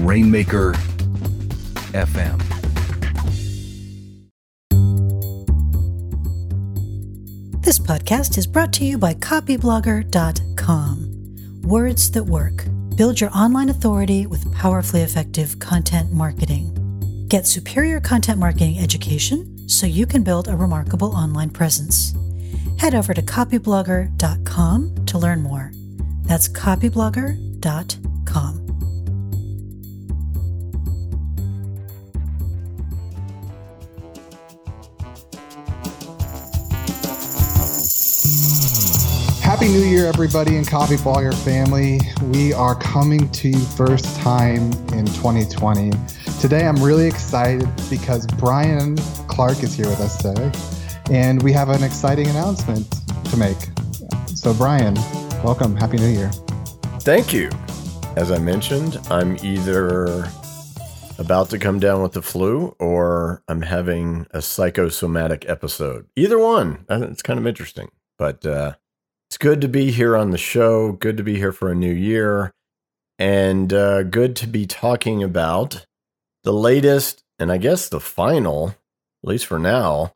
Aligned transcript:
Rainmaker 0.00 0.72
FM. 1.92 2.40
This 7.62 7.78
podcast 7.78 8.36
is 8.36 8.46
brought 8.46 8.72
to 8.74 8.84
you 8.84 8.98
by 8.98 9.14
copyblogger.com. 9.14 11.62
Words 11.62 12.10
that 12.10 12.24
work. 12.24 12.66
Build 12.96 13.18
your 13.20 13.30
online 13.30 13.70
authority 13.70 14.26
with 14.26 14.52
powerfully 14.52 15.00
effective 15.02 15.58
content 15.58 16.12
marketing. 16.12 17.26
Get 17.28 17.46
superior 17.46 18.00
content 18.00 18.38
marketing 18.38 18.78
education 18.78 19.68
so 19.68 19.86
you 19.86 20.06
can 20.06 20.22
build 20.22 20.48
a 20.48 20.56
remarkable 20.56 21.16
online 21.16 21.50
presence. 21.50 22.14
Head 22.78 22.94
over 22.94 23.14
to 23.14 23.22
copyblogger.com 23.22 25.06
to 25.06 25.18
learn 25.18 25.42
more. 25.42 25.72
That's 26.22 26.48
copyblogger.com. 26.48 28.63
Happy 39.54 39.68
New 39.68 39.84
Year, 39.84 40.06
everybody 40.06 40.56
in 40.56 40.64
Copyblogger 40.64 41.32
family. 41.44 42.00
We 42.32 42.52
are 42.52 42.74
coming 42.74 43.30
to 43.30 43.50
you 43.50 43.60
first 43.60 44.16
time 44.16 44.72
in 44.92 45.06
2020. 45.06 45.92
Today, 46.40 46.66
I'm 46.66 46.82
really 46.82 47.06
excited 47.06 47.68
because 47.88 48.26
Brian 48.26 48.96
Clark 49.28 49.62
is 49.62 49.72
here 49.72 49.86
with 49.86 50.00
us 50.00 50.20
today, 50.20 50.50
and 51.08 51.40
we 51.40 51.52
have 51.52 51.68
an 51.68 51.84
exciting 51.84 52.26
announcement 52.30 52.92
to 53.26 53.36
make. 53.36 53.56
So, 54.26 54.52
Brian, 54.54 54.96
welcome. 55.44 55.76
Happy 55.76 55.98
New 55.98 56.08
Year. 56.08 56.32
Thank 57.02 57.32
you. 57.32 57.48
As 58.16 58.32
I 58.32 58.38
mentioned, 58.38 58.98
I'm 59.08 59.36
either 59.44 60.26
about 61.18 61.50
to 61.50 61.60
come 61.60 61.78
down 61.78 62.02
with 62.02 62.14
the 62.14 62.22
flu 62.22 62.74
or 62.80 63.44
I'm 63.46 63.62
having 63.62 64.26
a 64.32 64.42
psychosomatic 64.42 65.48
episode. 65.48 66.08
Either 66.16 66.40
one. 66.40 66.86
It's 66.90 67.22
kind 67.22 67.38
of 67.38 67.46
interesting. 67.46 67.90
But 68.18 68.44
uh, 68.46 68.74
it's 69.34 69.38
good 69.42 69.60
to 69.62 69.68
be 69.68 69.90
here 69.90 70.16
on 70.16 70.30
the 70.30 70.38
show. 70.38 70.92
Good 70.92 71.16
to 71.16 71.24
be 71.24 71.34
here 71.34 71.50
for 71.50 71.68
a 71.68 71.74
new 71.74 71.92
year. 71.92 72.52
And 73.18 73.72
uh, 73.72 74.04
good 74.04 74.36
to 74.36 74.46
be 74.46 74.64
talking 74.64 75.24
about 75.24 75.86
the 76.44 76.52
latest 76.52 77.24
and 77.40 77.50
I 77.50 77.56
guess 77.56 77.88
the 77.88 77.98
final, 77.98 78.68
at 78.68 79.28
least 79.28 79.46
for 79.46 79.58
now, 79.58 80.12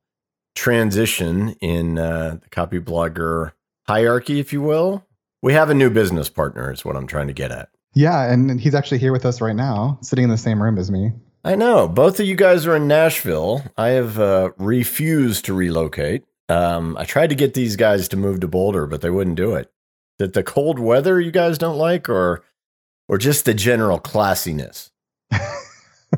transition 0.55 1.57
in 1.61 1.99
uh, 1.99 2.39
the 2.41 2.49
copyblogger 2.51 3.55
hierarchy, 3.89 4.39
if 4.39 4.53
you 4.53 4.63
will. 4.63 5.05
We 5.43 5.53
have 5.53 5.69
a 5.69 5.75
new 5.75 5.91
business 5.91 6.29
partner, 6.29 6.71
is 6.71 6.85
what 6.85 6.95
I'm 6.95 7.09
trying 7.09 7.27
to 7.27 7.33
get 7.33 7.51
at. 7.51 7.71
Yeah, 7.95 8.33
and 8.33 8.61
he's 8.61 8.77
actually 8.77 8.99
here 8.99 9.11
with 9.11 9.27
us 9.27 9.41
right 9.41 9.57
now, 9.57 9.99
sitting 10.01 10.23
in 10.23 10.31
the 10.31 10.39
same 10.39 10.63
room 10.63 10.79
as 10.79 10.93
me. 10.93 11.11
I 11.43 11.57
know. 11.57 11.89
Both 11.89 12.21
of 12.21 12.27
you 12.27 12.37
guys 12.37 12.69
are 12.69 12.77
in 12.77 12.87
Nashville. 12.87 13.65
I 13.77 13.89
have 13.89 14.21
uh, 14.21 14.51
refused 14.59 15.45
to 15.47 15.55
relocate. 15.55 16.23
Um, 16.49 16.97
I 16.97 17.05
tried 17.05 17.29
to 17.29 17.37
get 17.37 17.55
these 17.55 17.77
guys 17.77 18.09
to 18.09 18.17
move 18.17 18.41
to 18.41 18.49
Boulder, 18.49 18.87
but 18.87 19.01
they 19.01 19.11
wouldn't 19.11 19.37
do 19.37 19.55
it. 19.55 19.71
That 20.19 20.33
the 20.33 20.43
cold 20.43 20.79
weather 20.79 21.21
you 21.21 21.31
guys 21.31 21.59
don't 21.59 21.79
like, 21.79 22.09
or 22.09 22.43
or 23.09 23.19
just 23.19 23.45
the 23.45 23.55
general 23.55 23.99
classiness. 24.01 24.91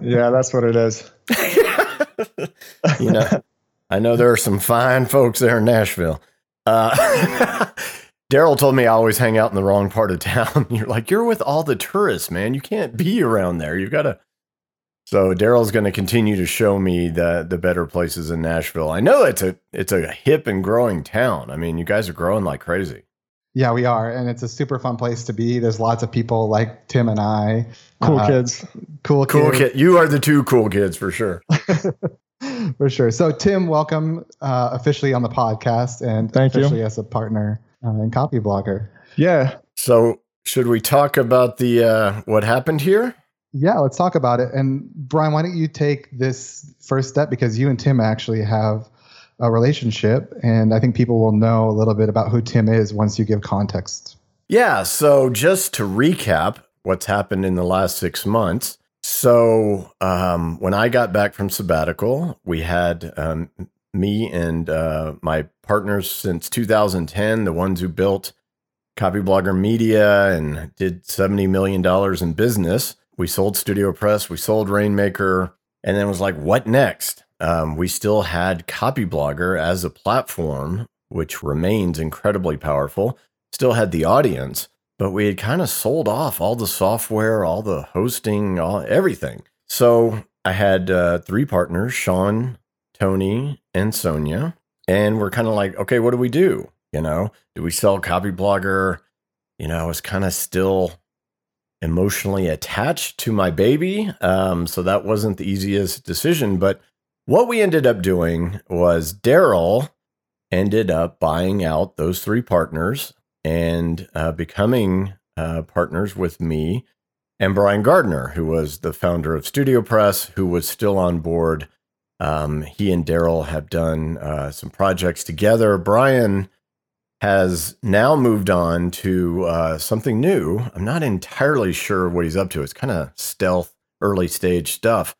Yeah, 0.01 0.31
that's 0.31 0.55
what 0.55 0.65
it 0.65 0.77
is. 0.77 1.11
you 3.01 3.11
know, 3.11 3.43
I 3.91 3.99
know 3.99 4.17
there 4.17 4.31
are 4.31 4.37
some 4.37 4.59
fine 4.59 5.07
folks 5.07 5.41
there 5.41 5.59
in 5.59 5.65
Nashville. 5.65 6.23
Uh, 6.65 7.67
Darrell 8.31 8.57
told 8.57 8.77
me 8.77 8.85
I 8.85 8.93
always 8.93 9.19
hang 9.19 9.37
out 9.37 9.51
in 9.51 9.57
the 9.57 9.65
wrong 9.65 9.91
part 9.91 10.11
of 10.11 10.21
town. 10.21 10.67
You're 10.71 10.87
like, 10.87 11.11
you're 11.11 11.25
with 11.25 11.43
all 11.43 11.65
the 11.65 11.77
tourists, 11.77 12.31
man. 12.31 12.55
You 12.55 12.61
can't 12.61 12.97
be 12.97 13.23
around 13.23 13.59
there. 13.59 13.77
You've 13.77 13.91
got 13.91 14.03
to. 14.03 14.21
So 15.11 15.35
Darrell's 15.35 15.73
going 15.73 15.87
to 15.87 15.91
continue 15.91 16.37
to 16.37 16.47
show 16.47 16.79
me 16.79 17.09
the 17.09 17.45
the 17.49 17.59
better 17.59 17.85
places 17.85 18.31
in 18.31 18.43
Nashville. 18.43 18.91
I 18.91 19.01
know 19.01 19.25
it's 19.25 19.43
a 19.43 19.57
it's 19.73 19.91
a 19.91 20.07
hip 20.13 20.47
and 20.47 20.63
growing 20.63 21.03
town. 21.03 21.51
I 21.51 21.57
mean, 21.57 21.79
you 21.79 21.85
guys 21.85 22.09
are 22.09 22.13
growing 22.13 22.45
like 22.45 22.61
crazy. 22.61 23.03
Yeah, 23.53 23.73
we 23.73 23.87
are, 23.87 24.09
and 24.09 24.31
it's 24.31 24.45
a 24.45 24.49
super 24.49 24.79
fun 24.79 24.97
place 24.97 25.25
to 25.25 25.33
be. 25.33 25.59
There's 25.59 25.81
lots 25.81 26.05
of 26.05 26.13
people 26.13 26.49
like 26.49 26.87
Tim 26.87 27.09
and 27.09 27.19
I. 27.19 27.67
Cool 28.01 28.21
Uh, 28.21 28.27
kids. 28.29 28.65
Cool, 29.03 29.27
Cool 29.27 29.51
kids. 29.51 29.73
kid. 29.73 29.81
You 29.81 29.99
are 29.99 30.07
the 30.07 30.21
two 30.21 30.45
cool 30.45 30.69
kids 30.69 30.97
for 30.97 31.11
sure. 31.11 31.43
For 32.79 32.89
sure. 32.89 33.11
So, 33.11 33.31
Tim, 33.33 33.67
welcome 33.67 34.25
uh, 34.41 34.71
officially 34.73 35.13
on 35.13 35.23
the 35.23 35.29
podcast 35.29 36.01
and 36.07 36.33
Thank 36.33 36.55
you. 36.55 36.65
as 36.83 36.97
a 36.97 37.03
partner 37.05 37.61
uh, 37.85 37.91
in 37.91 38.11
Copyblogger. 38.11 38.89
Yeah. 39.17 39.57
So 39.77 40.21
should 40.47 40.67
we 40.67 40.81
talk 40.81 41.17
about 41.19 41.59
the 41.59 41.85
uh, 41.85 42.23
what 42.25 42.45
happened 42.45 42.81
here? 42.81 43.15
Yeah, 43.53 43.79
let's 43.79 43.97
talk 43.97 44.15
about 44.15 44.41
it. 44.41 44.53
And 44.55 44.89
Brian, 44.95 45.33
why 45.33 45.43
don't 45.43 45.57
you 45.57 45.69
take 45.69 46.11
this 46.17 46.73
first 46.81 47.09
step 47.09 47.31
because 47.31 47.59
you 47.59 47.69
and 47.69 47.79
Tim 47.79 48.01
actually 48.01 48.43
have 48.43 48.89
a 49.41 49.51
relationship, 49.51 50.33
and 50.43 50.75
I 50.75 50.81
think 50.81 50.95
people 50.95 51.19
will 51.19 51.33
know 51.33 51.69
a 51.69 51.73
little 51.73 51.95
bit 51.95 52.09
about 52.09 52.31
who 52.31 52.43
Tim 52.43 52.69
is 52.69 52.93
once 52.93 53.19
you 53.19 53.25
give 53.25 53.41
context. 53.41 54.17
Yeah. 54.49 54.83
So 54.83 55.31
just 55.31 55.73
to 55.75 55.85
recap 55.85 56.57
what's 56.83 57.07
happened 57.07 57.45
in 57.45 57.55
the 57.55 57.65
last 57.65 57.97
six 57.99 58.27
months. 58.27 58.79
So 59.03 59.93
um, 60.01 60.59
when 60.59 60.75
I 60.75 60.89
got 60.89 61.13
back 61.13 61.35
from 61.35 61.51
sabbatical, 61.51 62.39
we 62.45 62.63
had 62.63 63.13
um, 63.17 63.51
me 63.95 64.31
and 64.31 64.69
uh, 64.69 65.15
my 65.23 65.47
partners 65.63 66.11
since 66.11 66.51
2010, 66.51 67.45
the 67.45 67.53
ones 67.53 67.81
who 67.81 67.89
built 67.89 68.33
Copyblogger 68.97 69.57
Media 69.57 70.37
and 70.37 70.75
did 70.77 71.05
$70 71.05 71.49
million 71.49 71.85
in 72.23 72.33
business. 72.35 72.97
We 73.17 73.27
sold 73.27 73.57
Studio 73.57 73.93
Press, 73.93 74.31
we 74.31 74.37
sold 74.37 74.69
Rainmaker, 74.69 75.55
and 75.85 75.97
then 75.97 76.07
it 76.07 76.09
was 76.09 76.21
like, 76.21 76.37
what 76.37 76.67
next? 76.67 77.25
Um, 77.41 77.77
we 77.77 77.89
still 77.89 78.23
had 78.23 78.67
Copyblogger 78.67 79.59
as 79.59 79.85
a 79.85 79.91
platform, 79.91 80.87
which 81.09 81.43
remains 81.43 81.99
incredibly 81.99 82.57
powerful, 82.57 83.19
still 83.53 83.73
had 83.73 83.93
the 83.93 84.05
audience, 84.05 84.69
but 84.99 85.11
we 85.11 85.27
had 85.27 85.39
kind 85.39 85.63
of 85.63 85.71
sold 85.71 86.09
off 86.09 86.41
all 86.41 86.57
the 86.57 86.67
software, 86.67 87.45
all 87.45 87.63
the 87.63 87.83
hosting, 87.83 88.59
all 88.59 88.81
everything. 88.87 89.43
So 89.69 90.25
I 90.45 90.53
had 90.53 90.91
uh, 90.91 91.19
three 91.19 91.45
partners, 91.45 91.95
Sean, 91.95 92.59
Tony, 92.99 93.63
and 93.73 93.95
Sonia, 93.95 94.55
and 94.87 95.19
we're 95.19 95.31
kind 95.31 95.49
of 95.49 95.55
like, 95.55 95.77
okay, 95.77 95.99
what 95.99 96.11
do 96.11 96.17
we 96.17 96.29
do? 96.29 96.71
You 96.93 97.01
know, 97.01 97.33
do 97.55 97.63
we 97.63 97.71
sell 97.71 98.01
Copyblogger? 98.01 98.99
You 99.59 99.69
know, 99.69 99.79
I 99.79 99.87
was 99.87 100.01
kind 100.01 100.25
of 100.25 100.35
still 100.35 100.93
emotionally 101.83 102.47
attached 102.49 103.19
to 103.19 103.33
my 103.33 103.51
baby, 103.51 104.13
um, 104.21 104.67
so 104.67 104.83
that 104.83 105.05
wasn't 105.05 105.39
the 105.39 105.51
easiest 105.51 106.05
decision. 106.05 106.59
But 106.59 106.81
what 107.27 107.49
we 107.49 107.61
ended 107.61 107.87
up 107.87 108.03
doing 108.03 108.61
was 108.69 109.13
Darrell 109.13 109.89
ended 110.51 110.91
up 110.91 111.21
buying 111.21 111.65
out 111.65 111.97
those 111.97 112.23
three 112.25 112.43
partners 112.43 113.13
and 113.45 114.09
uh, 114.15 114.33
becoming 114.33 115.15
uh, 115.37 115.63
partners 115.63 116.17
with 116.17 116.41
me 116.41 116.85
and 117.41 117.55
Brian 117.55 117.83
Gardner, 117.83 118.33
who 118.35 118.45
was 118.45 118.81
the 118.81 118.93
founder 118.93 119.35
of 119.35 119.47
Studio 119.47 119.81
Press, 119.81 120.27
who 120.37 120.47
was 120.47 120.69
still 120.69 120.99
on 120.99 121.21
board. 121.21 121.69
Um, 122.21 122.63
he 122.63 122.93
and 122.93 123.05
Darrell 123.05 123.45
have 123.45 123.71
done 123.71 124.19
uh, 124.19 124.51
some 124.51 124.69
projects 124.69 125.25
together. 125.25 125.79
Brian 125.79 126.51
has 127.21 127.77
now 127.83 128.17
moved 128.17 128.49
on 128.49 128.91
to 128.91 129.45
uh, 129.45 129.79
something 129.79 130.21
new. 130.21 130.61
I'm 130.75 130.85
not 130.85 131.03
entirely 131.03 131.73
sure 131.73 132.09
what 132.09 132.25
he's 132.25 132.37
up 132.37 132.51
to. 132.51 132.63
It's 132.63 132.73
kind 132.73 132.91
of 132.91 133.13
stealth, 133.15 133.75
early 134.01 134.29
stage 134.29 134.73
stuff. 134.73 135.15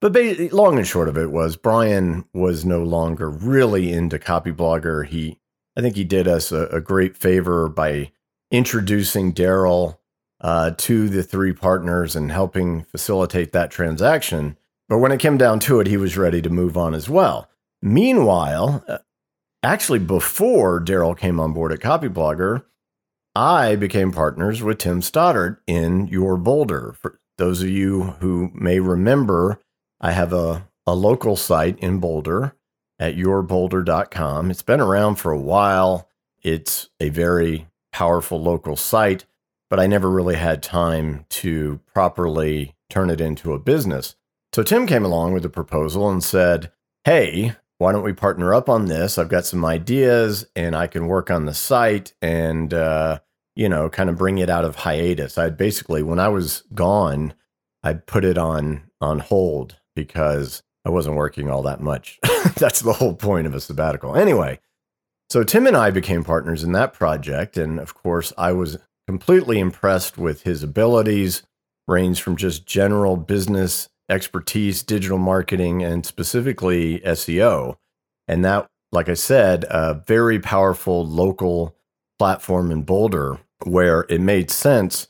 But 0.00 0.12
ba- 0.12 0.48
long 0.52 0.76
and 0.76 0.86
short 0.86 1.08
of 1.08 1.16
it 1.16 1.30
was 1.30 1.56
Brian 1.56 2.24
was 2.34 2.64
no 2.64 2.82
longer 2.82 3.30
really 3.30 3.92
into 3.92 4.18
copyblogger. 4.18 5.06
He, 5.06 5.38
I 5.76 5.80
think 5.80 5.96
he 5.96 6.04
did 6.04 6.28
us 6.28 6.52
a, 6.52 6.66
a 6.66 6.80
great 6.80 7.16
favor 7.16 7.68
by 7.68 8.12
introducing 8.50 9.32
Darrell 9.32 10.00
uh, 10.42 10.72
to 10.76 11.08
the 11.08 11.22
three 11.22 11.52
partners 11.52 12.14
and 12.14 12.30
helping 12.30 12.82
facilitate 12.82 13.52
that 13.52 13.70
transaction. 13.70 14.58
But 14.88 14.98
when 14.98 15.12
it 15.12 15.20
came 15.20 15.38
down 15.38 15.60
to 15.60 15.80
it, 15.80 15.86
he 15.86 15.96
was 15.96 16.18
ready 16.18 16.42
to 16.42 16.50
move 16.50 16.76
on 16.76 16.92
as 16.94 17.08
well. 17.08 17.48
Meanwhile, 17.80 18.84
uh, 18.86 18.98
actually, 19.62 19.98
before 19.98 20.80
Darrell 20.80 21.14
came 21.14 21.40
on 21.40 21.52
board 21.52 21.72
at 21.72 21.80
Copyblogger, 21.80 22.64
I 23.34 23.76
became 23.76 24.12
partners 24.12 24.62
with 24.62 24.78
Tim 24.78 25.00
Stoddart 25.00 25.62
in 25.66 26.06
Your 26.08 26.36
Boulder. 26.36 26.94
For 27.00 27.18
those 27.38 27.62
of 27.62 27.68
you 27.68 28.02
who 28.20 28.50
may 28.54 28.78
remember, 28.80 29.58
I 30.00 30.12
have 30.12 30.32
a, 30.32 30.68
a 30.86 30.94
local 30.94 31.36
site 31.36 31.78
in 31.78 31.98
Boulder 31.98 32.54
at 32.98 33.16
yourboulder.com. 33.16 34.50
It's 34.50 34.62
been 34.62 34.80
around 34.80 35.16
for 35.16 35.32
a 35.32 35.40
while. 35.40 36.08
It's 36.42 36.90
a 37.00 37.08
very 37.08 37.68
powerful 37.92 38.40
local 38.42 38.76
site, 38.76 39.24
but 39.70 39.80
I 39.80 39.86
never 39.86 40.10
really 40.10 40.36
had 40.36 40.62
time 40.62 41.24
to 41.30 41.80
properly 41.94 42.74
turn 42.90 43.10
it 43.10 43.20
into 43.20 43.54
a 43.54 43.58
business. 43.58 44.16
So 44.52 44.62
Tim 44.62 44.86
came 44.86 45.04
along 45.04 45.32
with 45.32 45.44
a 45.44 45.50
proposal 45.50 46.10
and 46.10 46.22
said, 46.22 46.70
Hey, 47.04 47.54
why 47.82 47.90
don't 47.90 48.04
we 48.04 48.12
partner 48.12 48.54
up 48.54 48.68
on 48.68 48.86
this? 48.86 49.18
I've 49.18 49.28
got 49.28 49.44
some 49.44 49.64
ideas 49.64 50.46
and 50.54 50.76
I 50.76 50.86
can 50.86 51.08
work 51.08 51.32
on 51.32 51.46
the 51.46 51.52
site 51.52 52.14
and, 52.22 52.72
uh, 52.72 53.18
you 53.56 53.68
know, 53.68 53.90
kind 53.90 54.08
of 54.08 54.16
bring 54.16 54.38
it 54.38 54.48
out 54.48 54.64
of 54.64 54.76
hiatus. 54.76 55.36
I 55.36 55.50
basically, 55.50 56.00
when 56.02 56.20
I 56.20 56.28
was 56.28 56.62
gone, 56.72 57.34
I 57.82 57.94
put 57.94 58.24
it 58.24 58.38
on 58.38 58.84
on 59.00 59.18
hold 59.18 59.76
because 59.96 60.62
I 60.84 60.90
wasn't 60.90 61.16
working 61.16 61.50
all 61.50 61.62
that 61.62 61.80
much. 61.80 62.20
That's 62.56 62.80
the 62.80 62.92
whole 62.92 63.14
point 63.14 63.48
of 63.48 63.54
a 63.54 63.60
sabbatical. 63.60 64.14
Anyway, 64.14 64.60
so 65.28 65.42
Tim 65.42 65.66
and 65.66 65.76
I 65.76 65.90
became 65.90 66.22
partners 66.22 66.62
in 66.62 66.70
that 66.72 66.92
project. 66.92 67.56
And 67.56 67.80
of 67.80 67.94
course, 67.94 68.32
I 68.38 68.52
was 68.52 68.78
completely 69.08 69.58
impressed 69.58 70.16
with 70.16 70.44
his 70.44 70.62
abilities, 70.62 71.42
range 71.88 72.22
from 72.22 72.36
just 72.36 72.64
general 72.64 73.16
business 73.16 73.88
expertise, 74.08 74.82
digital 74.82 75.18
marketing, 75.18 75.82
and 75.82 76.04
specifically 76.04 77.00
SEO. 77.00 77.76
And 78.28 78.44
that, 78.44 78.66
like 78.90 79.08
I 79.08 79.14
said, 79.14 79.64
a 79.70 80.02
very 80.06 80.38
powerful 80.38 81.06
local 81.06 81.76
platform 82.18 82.70
in 82.70 82.82
Boulder 82.82 83.38
where 83.64 84.06
it 84.08 84.20
made 84.20 84.50
sense 84.50 85.08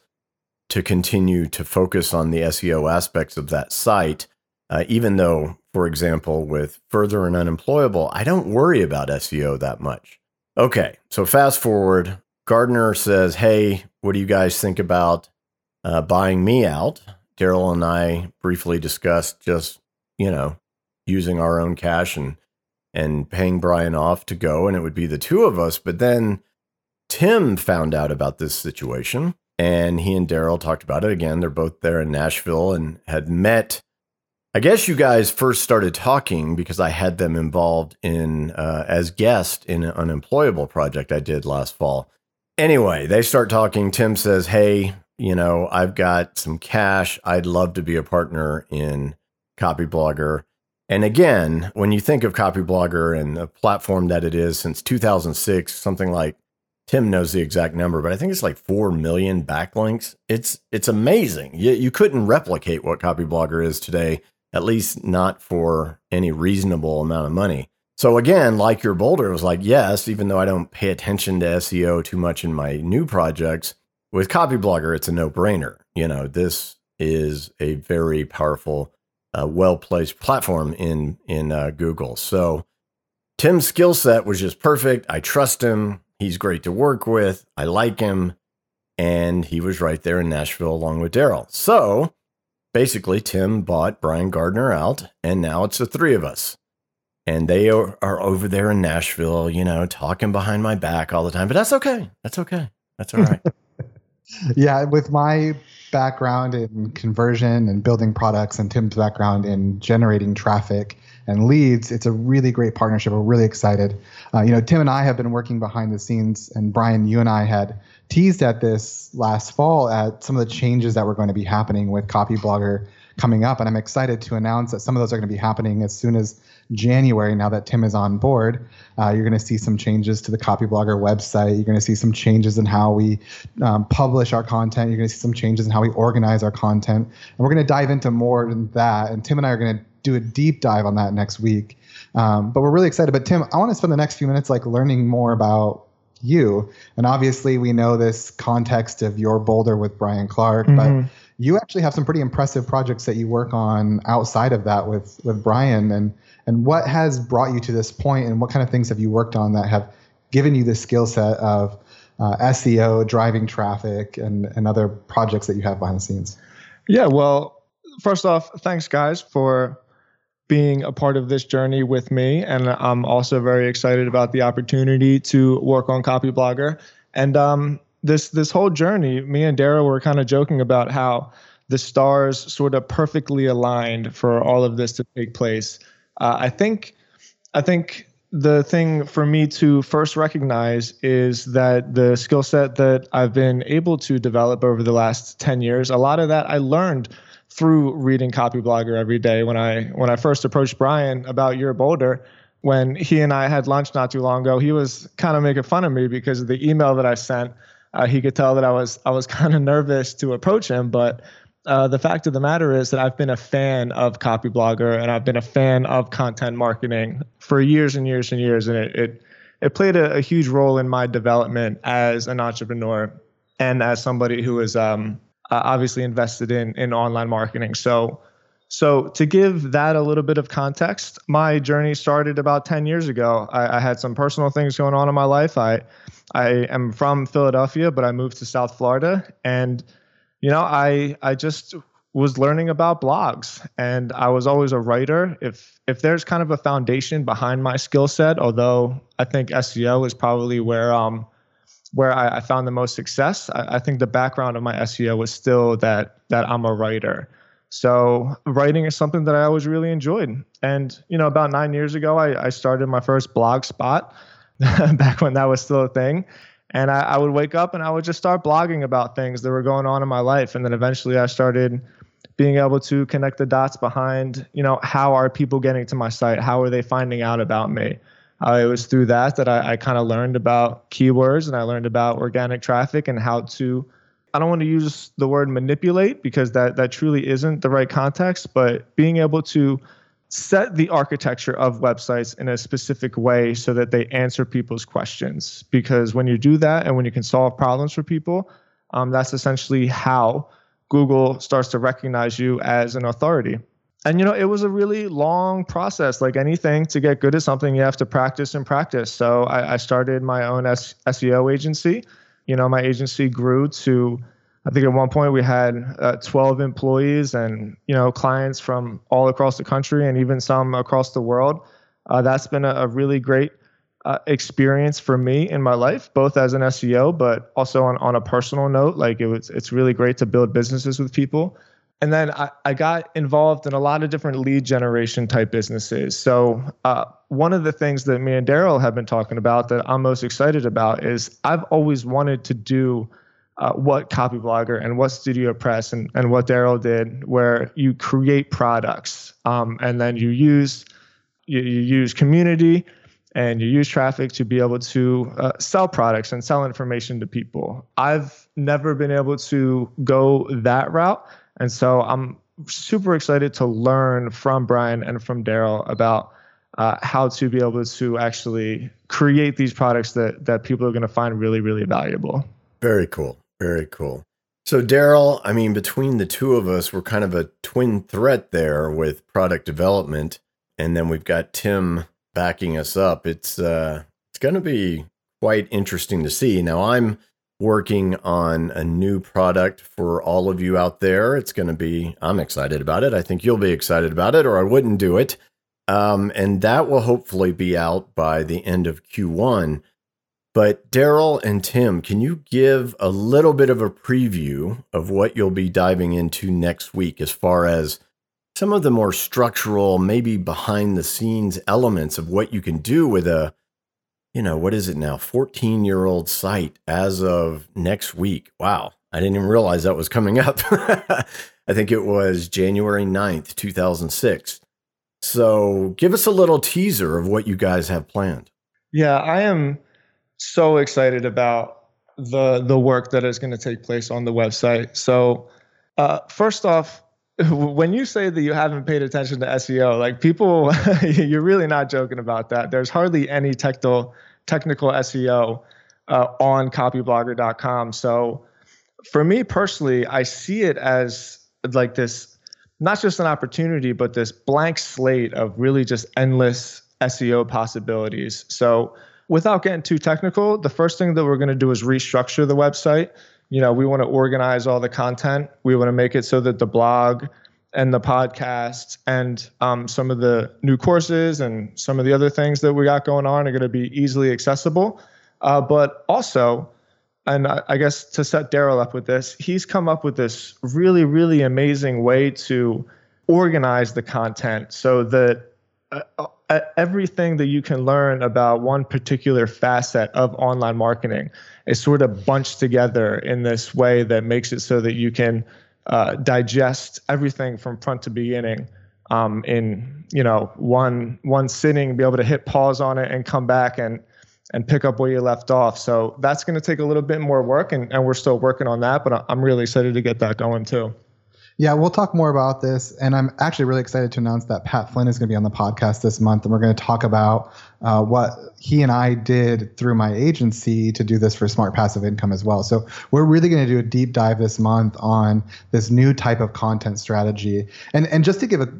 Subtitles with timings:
[0.69, 4.27] to continue to focus on the SEO aspects of that site.
[4.71, 9.81] Uh, even though, for example, with Further and Unemployable, I don't worry about SEO that
[9.81, 10.19] much.
[10.57, 15.29] Okay, so fast forward, Gardner says, Hey, what do you guys think about
[15.85, 17.03] uh, buying me out?
[17.37, 19.81] Darrell and I briefly discussed just,
[20.19, 20.57] you know,
[21.07, 22.37] using our own cash and
[22.95, 25.79] and paying Brian off to go, and it would be the two of us.
[25.79, 26.43] But then
[27.09, 31.41] Tim found out about this situation and he and Darrell talked about it again.
[31.41, 33.81] They're both there in Nashville and had met.
[34.55, 39.11] I guess you guys first started talking because I had them involved in uh, as
[39.11, 42.11] guest in an unemployable project I did last fall.
[42.59, 43.91] Anyway, they start talking.
[43.91, 47.19] Tim says, "Hey, you know, I've got some cash.
[47.25, 49.15] I'd love to be a partner in
[49.59, 50.45] Copyblogger."
[50.89, 55.75] And again, when you think of Copyblogger and the platform that it is since 2006,
[55.75, 56.37] something like
[56.87, 60.17] Tim knows the exact number, but I think it's like four million backlinks.
[60.29, 61.53] It's it's amazing.
[61.55, 64.21] You you couldn't replicate what Copyblogger is today,
[64.53, 67.69] at least not for any reasonable amount of money.
[67.97, 71.41] So again, like your Boulder, it was like yes, even though I don't pay attention
[71.41, 73.75] to SEO too much in my new projects,
[74.13, 75.79] with Copyblogger, it's a no brainer.
[75.95, 78.93] You know, this is a very powerful,
[79.35, 82.17] uh, well placed platform in in uh, Google.
[82.17, 82.65] So
[83.39, 85.07] Tim's skill set was just perfect.
[85.09, 86.01] I trust him.
[86.19, 87.45] He's great to work with.
[87.57, 88.35] I like him.
[88.99, 91.47] And he was right there in Nashville along with Darrell.
[91.51, 92.15] So
[92.73, 96.57] basically, Tim bought Brian Gardner out, and now it's the three of us.
[97.27, 101.25] And they are, are over there in Nashville, you know, talking behind my back all
[101.25, 101.49] the time.
[101.49, 102.11] But that's okay.
[102.23, 102.71] That's okay.
[102.99, 103.41] That's all right.
[104.57, 105.55] yeah, with my
[105.91, 110.97] background in conversion and building products and Tim's background in generating traffic,
[111.27, 113.13] and leads, it's a really great partnership.
[113.13, 113.97] We're really excited.
[114.35, 117.21] Uh, you know, Tim and I have been working behind the scenes, and Brian, you
[117.21, 117.79] and I had
[118.09, 121.45] teased at this last fall at some of the changes that were going to be
[121.45, 122.87] happening with Copyblogger
[123.19, 125.39] coming up, and I'm excited to announce that some of those are going to be
[125.39, 127.35] happening as soon as January.
[127.35, 128.69] Now that Tim is on board,
[128.99, 131.57] uh, you're going to see some changes to the Copyblogger website.
[131.57, 133.19] You're going to see some changes in how we
[133.61, 134.91] um, publish our content.
[134.91, 137.65] You're going to see some changes in how we organize our content, and we're going
[137.65, 139.11] to dive into more than that.
[139.11, 141.79] And Tim and I are going to do a deep dive on that next week.
[142.15, 143.13] Um, but we're really excited.
[143.13, 145.87] But Tim, I want to spend the next few minutes like learning more about
[146.23, 146.71] you.
[146.97, 151.01] And obviously, we know this context of your Boulder with Brian Clark, mm-hmm.
[151.03, 154.87] but you actually have some pretty impressive projects that you work on outside of that
[154.87, 155.91] with with Brian.
[155.91, 156.15] And
[156.47, 159.11] and what has brought you to this point, and what kind of things have you
[159.11, 159.93] worked on that have
[160.31, 161.79] given you the skill set of
[162.19, 166.39] uh, SEO, driving traffic, and and other projects that you have behind the scenes?
[166.89, 167.63] Yeah, well,
[168.01, 169.79] first off, thanks guys for
[170.49, 172.45] being a part of this journey with me.
[172.45, 176.79] And I'm also very excited about the opportunity to work on Copyblogger.
[177.15, 181.33] And um, this this whole journey, me and Darrell were kind of joking about how
[181.69, 185.79] the stars sort of perfectly aligned for all of this to take place.
[186.21, 186.95] Uh, I think
[187.55, 193.07] I think the thing for me to first recognize is that the skill set that
[193.13, 196.57] I've been able to develop over the last 10 years, a lot of that I
[196.57, 197.11] learned
[197.51, 199.43] through reading Copyblogger every day.
[199.43, 202.25] When I when I first approached Brian about your Boulder,
[202.63, 205.65] when he and I had lunch not too long ago, he was kind of making
[205.65, 207.53] fun of me because of the email that I sent.
[207.95, 210.91] Uh, he could tell that I was I was kind of nervous to approach him,
[210.91, 211.23] but
[211.65, 215.11] uh, the fact of the matter is that I've been a fan of copyblogger and
[215.11, 218.97] I've been a fan of content marketing for years and years and years, and it
[218.97, 219.23] it,
[219.61, 223.13] it played a, a huge role in my development as an entrepreneur
[223.61, 225.21] and as somebody who is um,
[225.51, 227.75] uh, obviously invested in in online marketing.
[227.75, 228.21] So
[228.73, 233.07] so to give that a little bit of context, my journey started about 10 years
[233.07, 233.47] ago.
[233.53, 235.59] I, I, had some personal things going on in my life.
[235.59, 235.83] I
[236.33, 239.83] I am from Philadelphia, but I moved to South Florida, and
[240.41, 241.75] you know I I just
[242.15, 245.37] was learning about blogs and I was always a writer.
[245.41, 250.07] If if there's kind of a foundation behind my skill set, although I think SEO
[250.07, 251.27] is probably where um
[251.95, 253.51] where I, I found the most success.
[253.51, 257.29] I, I, think the background of my SEO was still that that I'm a writer.
[257.69, 260.45] So writing is something that I always really enjoyed.
[260.63, 264.15] And you know, about nine years ago, I, I started my first blog spot,
[264.97, 266.25] back when that was still a thing.
[266.71, 269.51] And I, I would wake up and I would just start blogging about things that
[269.51, 270.55] were going on in my life.
[270.55, 271.83] And then eventually, I started
[272.37, 276.09] being able to connect the dots behind, you know, how are people getting to my
[276.09, 276.39] site?
[276.39, 277.99] How are they finding out about me?
[278.41, 281.63] Uh, it was through that that I, I kind of learned about keywords and I
[281.63, 283.85] learned about organic traffic and how to.
[284.35, 287.89] I don't want to use the word manipulate because that that truly isn't the right
[287.89, 289.79] context, but being able to
[290.33, 295.63] set the architecture of websites in a specific way so that they answer people's questions.
[295.65, 298.51] Because when you do that and when you can solve problems for people,
[298.95, 300.49] um, that's essentially how
[300.89, 303.59] Google starts to recognize you as an authority.
[304.07, 306.23] And you know, it was a really long process.
[306.23, 309.13] Like anything, to get good at something, you have to practice and practice.
[309.13, 312.05] So I, I started my own S- SEO agency.
[312.47, 314.19] You know, my agency grew to,
[314.65, 319.01] I think at one point we had uh, 12 employees and you know clients from
[319.11, 321.61] all across the country and even some across the world.
[322.07, 323.53] Uh, that's been a, a really great
[324.05, 328.17] uh, experience for me in my life, both as an SEO, but also on, on
[328.17, 328.97] a personal note.
[328.97, 331.57] Like it was, it's really great to build businesses with people.
[332.01, 336.19] And then I, I got involved in a lot of different lead generation type businesses.
[336.19, 339.89] So uh, one of the things that me and Darrell have been talking about that
[339.89, 343.09] I'm most excited about is I've always wanted to do
[343.59, 348.51] uh, what Copyblogger and what Studio Press and, and what Darrell did, where you create
[348.51, 350.85] products um, and then you use
[351.47, 352.85] you, you use community
[353.35, 357.27] and you use traffic to be able to uh, sell products and sell information to
[357.27, 357.87] people.
[357.97, 361.25] I've never been able to go that route.
[361.59, 366.33] And so I'm super excited to learn from Brian and from Darrell about
[366.79, 371.03] uh, how to be able to actually create these products that, that people are going
[371.03, 372.45] to find really, really valuable.
[372.81, 373.37] Very cool.
[373.63, 374.25] Very cool.
[374.67, 378.51] So, Darrell, I mean, between the two of us, we're kind of a twin threat
[378.51, 380.41] there with product development.
[380.79, 382.05] And then we've got Tim
[382.35, 383.25] backing us up.
[383.25, 384.03] It's uh,
[384.33, 385.05] it's going to be
[385.41, 386.61] quite interesting to see.
[386.61, 387.19] Now I'm
[387.61, 391.37] working on a new product for all of you out there.
[391.37, 393.15] It's going to be I'm excited about it.
[393.15, 395.37] I think you'll be excited about it, or I wouldn't do it.
[395.87, 399.83] Um, and that will hopefully be out by the end of Q1.
[400.55, 405.37] But Darrell and Tim, can you give a little bit of a preview of what
[405.37, 408.01] you'll be diving into next week as far as
[408.55, 413.09] some of the more structural, maybe behind the scenes elements of what you can do
[413.09, 413.55] with a,
[414.35, 418.51] you know, what is it now, 14 year old site as of next week.
[418.61, 418.93] Wow.
[419.11, 420.61] I didn't even realize that was coming up.
[420.71, 421.25] I
[421.73, 424.61] think it was January 9th, 2006.
[425.23, 428.51] So give us a little teaser of what you guys have planned.
[428.93, 429.79] Yeah, I am
[430.45, 431.79] so excited about
[432.17, 434.97] the the work that is going to take place on the website.
[434.97, 435.49] So,
[435.99, 437.03] uh, first off,
[437.51, 440.73] when you say that you haven't paid attention to SEO, like people,
[441.03, 442.71] you're really not joking about that.
[442.71, 444.15] There's hardly any technical
[444.47, 445.63] technical SEO
[446.09, 447.93] uh, on copyblogger.com.
[447.93, 448.45] So
[449.11, 451.39] for me personally, I see it as
[451.73, 452.37] like this,
[452.81, 458.45] not just an opportunity, but this blank slate of really just endless SEO possibilities.
[458.49, 458.95] So
[459.33, 462.57] without getting too technical, the first thing that we're going to do is restructure the
[462.57, 463.11] website
[463.53, 465.51] you know, we want to organize all the content.
[465.63, 467.27] We want to make it so that the blog
[467.75, 472.31] and the podcast and um, some of the new courses and some of the other
[472.31, 475.03] things that we got going on are going to be easily accessible.
[475.43, 476.67] Uh, but also,
[477.27, 480.55] and I, I guess to set Darrell up with this, he's come up with this
[480.63, 482.89] really, really amazing way to
[483.27, 485.53] organize the content so that
[485.91, 486.27] uh,
[486.77, 491.31] everything that you can learn about one particular facet of online marketing
[491.67, 495.45] is sort of bunched together in this way that makes it so that you can
[495.87, 498.69] uh, digest everything from front to beginning
[499.11, 503.25] um, in you know one one sitting, be able to hit pause on it and
[503.25, 504.01] come back and
[504.55, 505.79] and pick up where you left off.
[505.79, 508.67] So that's going to take a little bit more work, and, and we're still working
[508.67, 509.05] on that.
[509.05, 510.95] But I'm really excited to get that going too.
[511.59, 512.93] Yeah, we'll talk more about this.
[512.99, 515.43] And I'm actually really excited to announce that Pat Flynn is going to be on
[515.43, 516.45] the podcast this month.
[516.45, 520.93] And we're going to talk about uh, what he and I did through my agency
[520.93, 522.63] to do this for Smart Passive Income as well.
[522.63, 526.41] So we're really going to do a deep dive this month on this new type
[526.41, 527.69] of content strategy.
[527.93, 528.73] And, and just to give a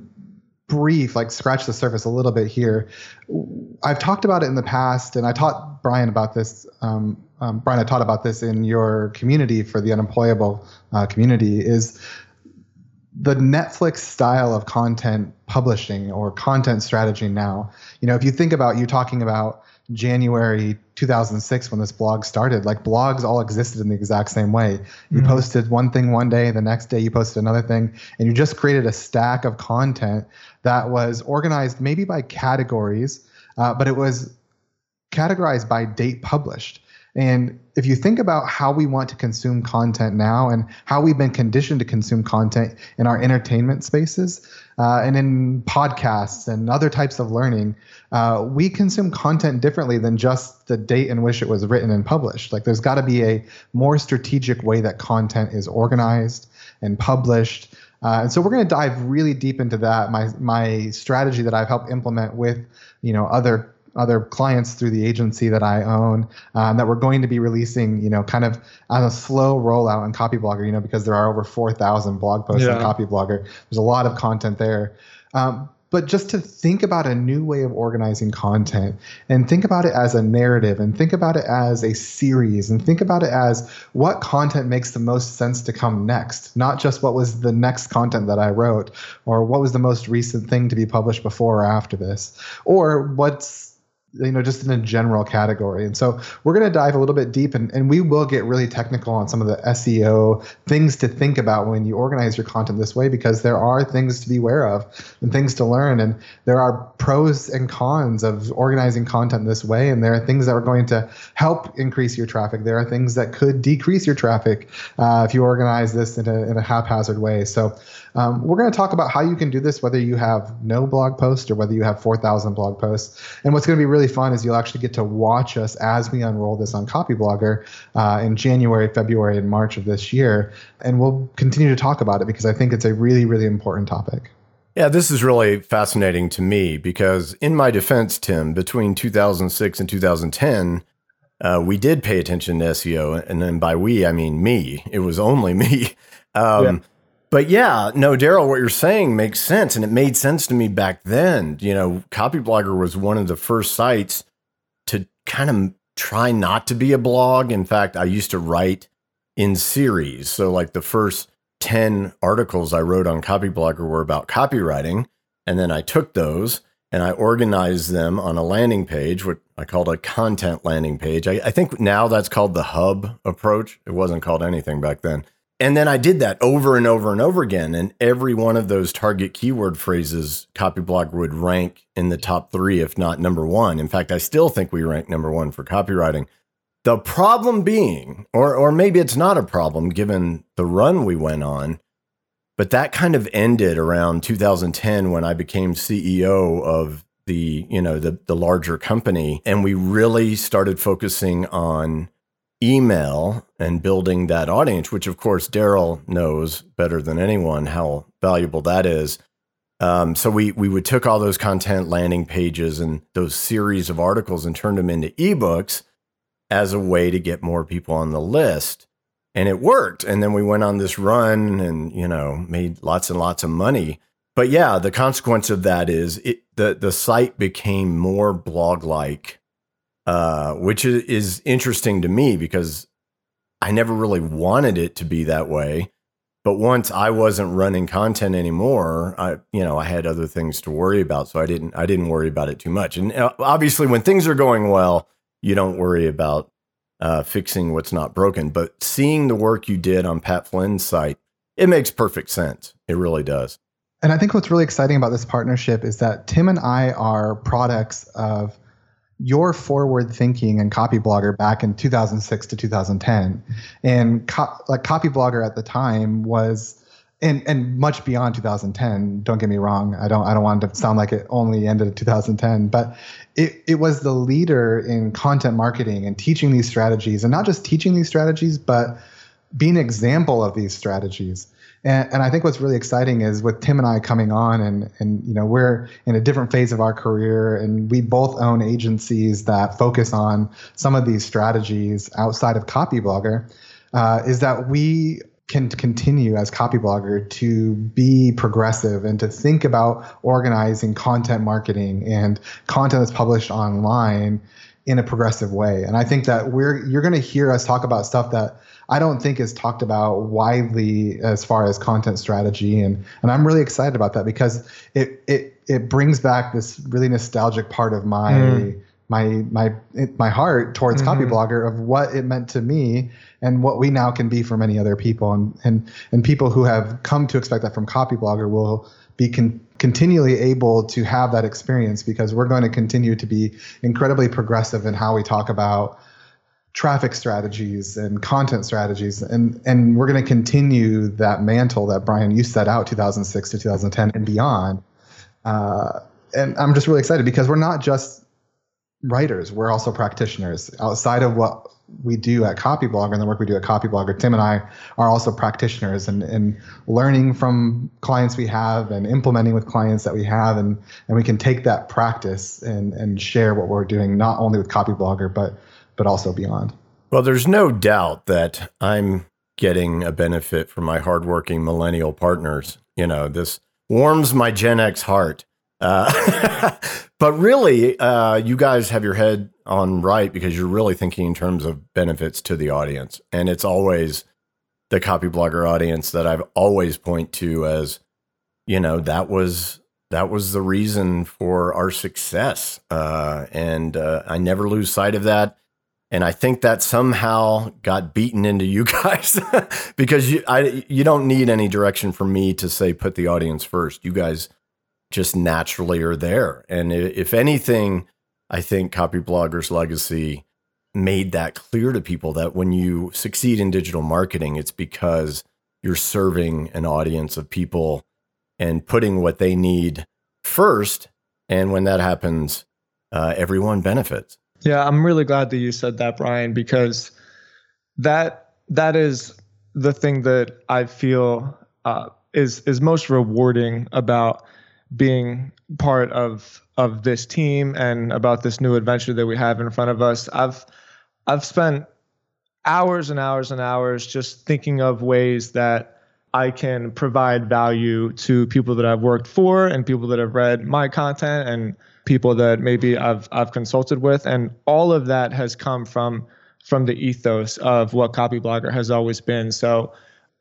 [0.69, 2.89] brief, like scratch the surface a little bit here,
[3.85, 6.67] I've talked about it in the past, and I taught Brian about this.
[6.81, 11.61] Um, um, Brian, I taught about this in your community for the unemployable uh, community.
[11.61, 12.01] Is
[13.15, 17.71] the Netflix style of content publishing or content strategy now.
[18.01, 22.65] You know, if you think about you talking about January 2006 when this blog started,
[22.65, 24.81] like blogs all existed in the exact same way.
[25.11, 25.27] You mm-hmm.
[25.27, 28.57] posted one thing one day, the next day you posted another thing, and you just
[28.57, 30.27] created a stack of content
[30.63, 33.27] that was organized maybe by categories,
[33.59, 34.33] uh, but it was
[35.11, 36.81] categorized by date published.
[37.15, 41.19] And if you think about how we want to consume content now and how we've
[41.19, 44.47] been conditioned to consume content in our entertainment spaces
[44.79, 47.77] uh, and in podcasts and other types of learning,
[48.13, 52.05] uh, we consume content differently than just the date in which it was written and
[52.07, 52.51] published.
[52.51, 56.49] Like there's got to be a more strategic way that content is organized
[56.81, 57.75] and published.
[58.03, 60.11] Uh, and so we're going to dive really deep into that.
[60.11, 62.59] My my strategy that I've helped implement with
[63.03, 67.23] you know other other clients through the agency that I own um, that we're going
[67.23, 68.59] to be releasing, you know, kind of
[68.89, 72.67] on a slow rollout on Copyblogger, you know, because there are over 4,000 blog posts
[72.67, 72.77] yeah.
[72.77, 73.45] on Copyblogger.
[73.45, 74.97] There's a lot of content there.
[75.35, 78.97] Um, but just to think about a new way of organizing content
[79.29, 82.85] and think about it as a narrative and think about it as a series and
[82.85, 87.03] think about it as what content makes the most sense to come next, not just
[87.03, 88.91] what was the next content that I wrote
[89.27, 93.09] or what was the most recent thing to be published before or after this or
[93.09, 93.72] what's
[94.15, 95.85] you know just in a general category.
[95.85, 98.45] And so we're going to dive a little bit deep and, and we will get
[98.45, 102.47] really technical on some of the seo things to think about when you organize your
[102.47, 106.01] content this way because there are things to be aware of and things to learn
[106.01, 106.15] and
[106.45, 110.53] there are pros and cons of organizing content this way and there are things that
[110.53, 112.65] are going to help increase your traffic.
[112.65, 116.43] There are things that could decrease your traffic uh, if you organize this in a,
[116.51, 117.45] in a haphazard way.
[117.45, 117.77] So
[118.15, 120.87] um, we're going to talk about how you can do this, whether you have no
[120.87, 123.23] blog post or whether you have 4,000 blog posts.
[123.45, 126.13] And what's going to be really fun is you'll actually get to watch us as
[126.13, 130.53] we unroll this on Copyblogger uh, in January, February, and March of this year.
[130.83, 133.89] And we'll continue to talk about it because I think it's a really, really important
[133.89, 134.31] topic.
[134.75, 139.89] Yeah, this is really fascinating to me because, in my defense, Tim, between 2006 and
[139.89, 140.83] 2010,
[141.43, 143.23] uh, we did pay attention to SEO.
[143.29, 144.83] And then by we, I mean me.
[144.91, 145.95] It was only me.
[146.35, 146.79] Um, yeah.
[147.33, 149.75] But yeah, no, Darrell, what you're saying makes sense.
[149.75, 151.57] And it made sense to me back then.
[151.63, 154.25] You know, Copyblogger was one of the first sites
[154.89, 157.51] to kind of try not to be a blog.
[157.51, 158.87] In fact, I used to write
[159.35, 160.29] in series.
[160.29, 165.07] So, like the first 10 articles I wrote on Copyblogger were about copywriting.
[165.47, 166.61] And then I took those
[166.93, 171.27] and I organized them on a landing page, what I called a content landing page.
[171.27, 173.81] I, I think now that's called the hub approach.
[173.87, 175.25] It wasn't called anything back then.
[175.63, 177.73] And then I did that over and over and over again.
[177.77, 182.81] And every one of those target keyword phrases, Copyblogger would rank in the top three,
[182.81, 183.79] if not number one.
[183.79, 186.27] In fact, I still think we rank number one for copywriting.
[186.83, 191.45] The problem being, or, or maybe it's not a problem given the run we went
[191.45, 191.79] on,
[192.59, 198.01] but that kind of ended around 2010 when I became CEO of the, you know,
[198.01, 199.41] the, the larger company.
[199.47, 202.09] And we really started focusing on
[202.63, 208.63] email and building that audience, which of course Darrell knows better than anyone how valuable
[208.63, 209.19] that is.
[209.81, 213.99] Um, so we we would took all those content landing pages and those series of
[213.99, 215.83] articles and turned them into ebooks
[216.51, 218.87] as a way to get more people on the list,
[219.35, 220.05] and it worked.
[220.05, 223.51] And then we went on this run and you know made lots and lots of
[223.51, 223.99] money.
[224.37, 229.41] But yeah, the consequence of that is it, the the site became more blog like
[230.07, 232.87] uh, which is, is interesting to me because
[233.61, 235.93] I never really wanted it to be that way.
[236.45, 240.73] But once I wasn't running content anymore, I you know I had other things to
[240.73, 242.97] worry about, so I didn't I didn't worry about it too much.
[242.97, 245.09] And uh, obviously, when things are going well,
[245.41, 246.51] you don't worry about
[246.99, 248.51] uh, fixing what's not broken.
[248.51, 251.19] But seeing the work you did on Pat Flynn's site,
[251.57, 252.75] it makes perfect sense.
[252.89, 253.61] It really does.
[254.03, 257.37] And I think what's really exciting about this partnership is that Tim and I are
[257.37, 258.59] products of
[259.25, 263.43] your forward thinking and copyblogger back in 2006 to 2010
[263.85, 266.83] and co- like Copyblogger at the time was
[267.21, 270.75] and and much beyond 2010 don't get me wrong i don't i don't want to
[270.75, 272.97] sound like it only ended in 2010 but
[273.37, 277.65] it, it was the leader in content marketing and teaching these strategies and not just
[277.65, 278.99] teaching these strategies but
[279.57, 281.47] being an example of these strategies
[281.85, 284.91] and, and I think what's really exciting is with Tim and I coming on, and
[284.99, 288.63] and you know we're in a different phase of our career, and we both own
[288.63, 293.51] agencies that focus on some of these strategies outside of Copyblogger.
[293.93, 300.19] Uh, is that we can continue as Copyblogger to be progressive and to think about
[300.23, 304.41] organizing content marketing and content that's published online
[304.85, 305.85] in a progressive way.
[305.85, 308.99] And I think that we're you're going to hear us talk about stuff that I
[308.99, 313.63] don't think is talked about widely as far as content strategy, and and I'm really
[313.63, 318.33] excited about that because it it it brings back this really nostalgic part of my.
[318.33, 318.83] Mm.
[319.09, 319.75] My my
[320.17, 321.23] my heart towards mm-hmm.
[321.23, 323.11] Copyblogger of what it meant to me
[323.43, 326.65] and what we now can be for many other people and and and people who
[326.65, 331.45] have come to expect that from Copyblogger will be con- continually able to have that
[331.45, 335.99] experience because we're going to continue to be incredibly progressive in how we talk about
[336.73, 339.23] traffic strategies and content strategies.
[339.23, 343.59] And and we're going to continue that mantle that brian you set out 2006 to
[343.59, 344.83] 2010 and beyond.
[345.45, 346.01] Uh,
[346.35, 348.25] and i'm just really excited because we're not just
[349.03, 350.71] writers we're also practitioners.
[350.81, 351.69] Outside of what
[352.03, 354.61] we do at copyblogger and the work we do at copyblogger tim and i
[354.99, 360.15] are also practitioners and, and learning from clients we have and implementing with clients that
[360.15, 360.77] we have and
[361.09, 364.69] and we can take that practice and and share what we're doing not only with
[364.69, 365.59] copyblogger but
[365.97, 366.73] but also beyond.
[367.11, 369.27] Well, there's no doubt that I'm
[369.59, 372.79] getting a benefit from my hardworking millennial partners.
[372.97, 375.45] You know, this warms my Gen X heart.
[375.81, 376.77] Uh,
[377.19, 381.35] but really, uh, you guys have your head on right because you're really thinking in
[381.35, 383.21] terms of benefits to the audience.
[383.33, 384.25] And it's always
[384.91, 388.01] the copyblogger audience that I've always point to as,
[388.67, 392.81] you know, that was that was the reason for our success.
[392.91, 395.57] Uh, and uh, I never lose sight of that
[396.13, 399.41] and I think that somehow got beaten into you guys
[399.97, 403.65] because you I you don't need any direction from me to say put the audience
[403.65, 404.05] first.
[404.05, 404.49] You guys
[405.11, 408.07] just naturally are there, and if anything,
[408.53, 410.45] I think Copyblogger's legacy
[410.95, 415.43] made that clear to people that when you succeed in digital marketing, it's because
[415.83, 418.03] you're serving an audience of people
[418.59, 420.05] and putting what they need
[420.45, 421.09] first,
[421.49, 422.67] and when that happens,
[423.11, 424.37] uh, everyone benefits.
[424.61, 427.11] Yeah, I'm really glad that you said that, Brian, because
[427.97, 429.35] that that is
[429.75, 434.45] the thing that I feel uh, is is most rewarding about
[434.95, 439.71] being part of of this team and about this new adventure that we have in
[439.71, 440.29] front of us.
[440.29, 440.65] I've
[441.27, 441.87] I've spent
[442.65, 445.99] hours and hours and hours just thinking of ways that
[446.35, 450.67] I can provide value to people that I've worked for and people that have read
[450.67, 455.55] my content and people that maybe I've I've consulted with, and all of that has
[455.55, 456.27] come from
[456.65, 459.53] from the ethos of what copyblogger has always been.
[459.53, 459.93] So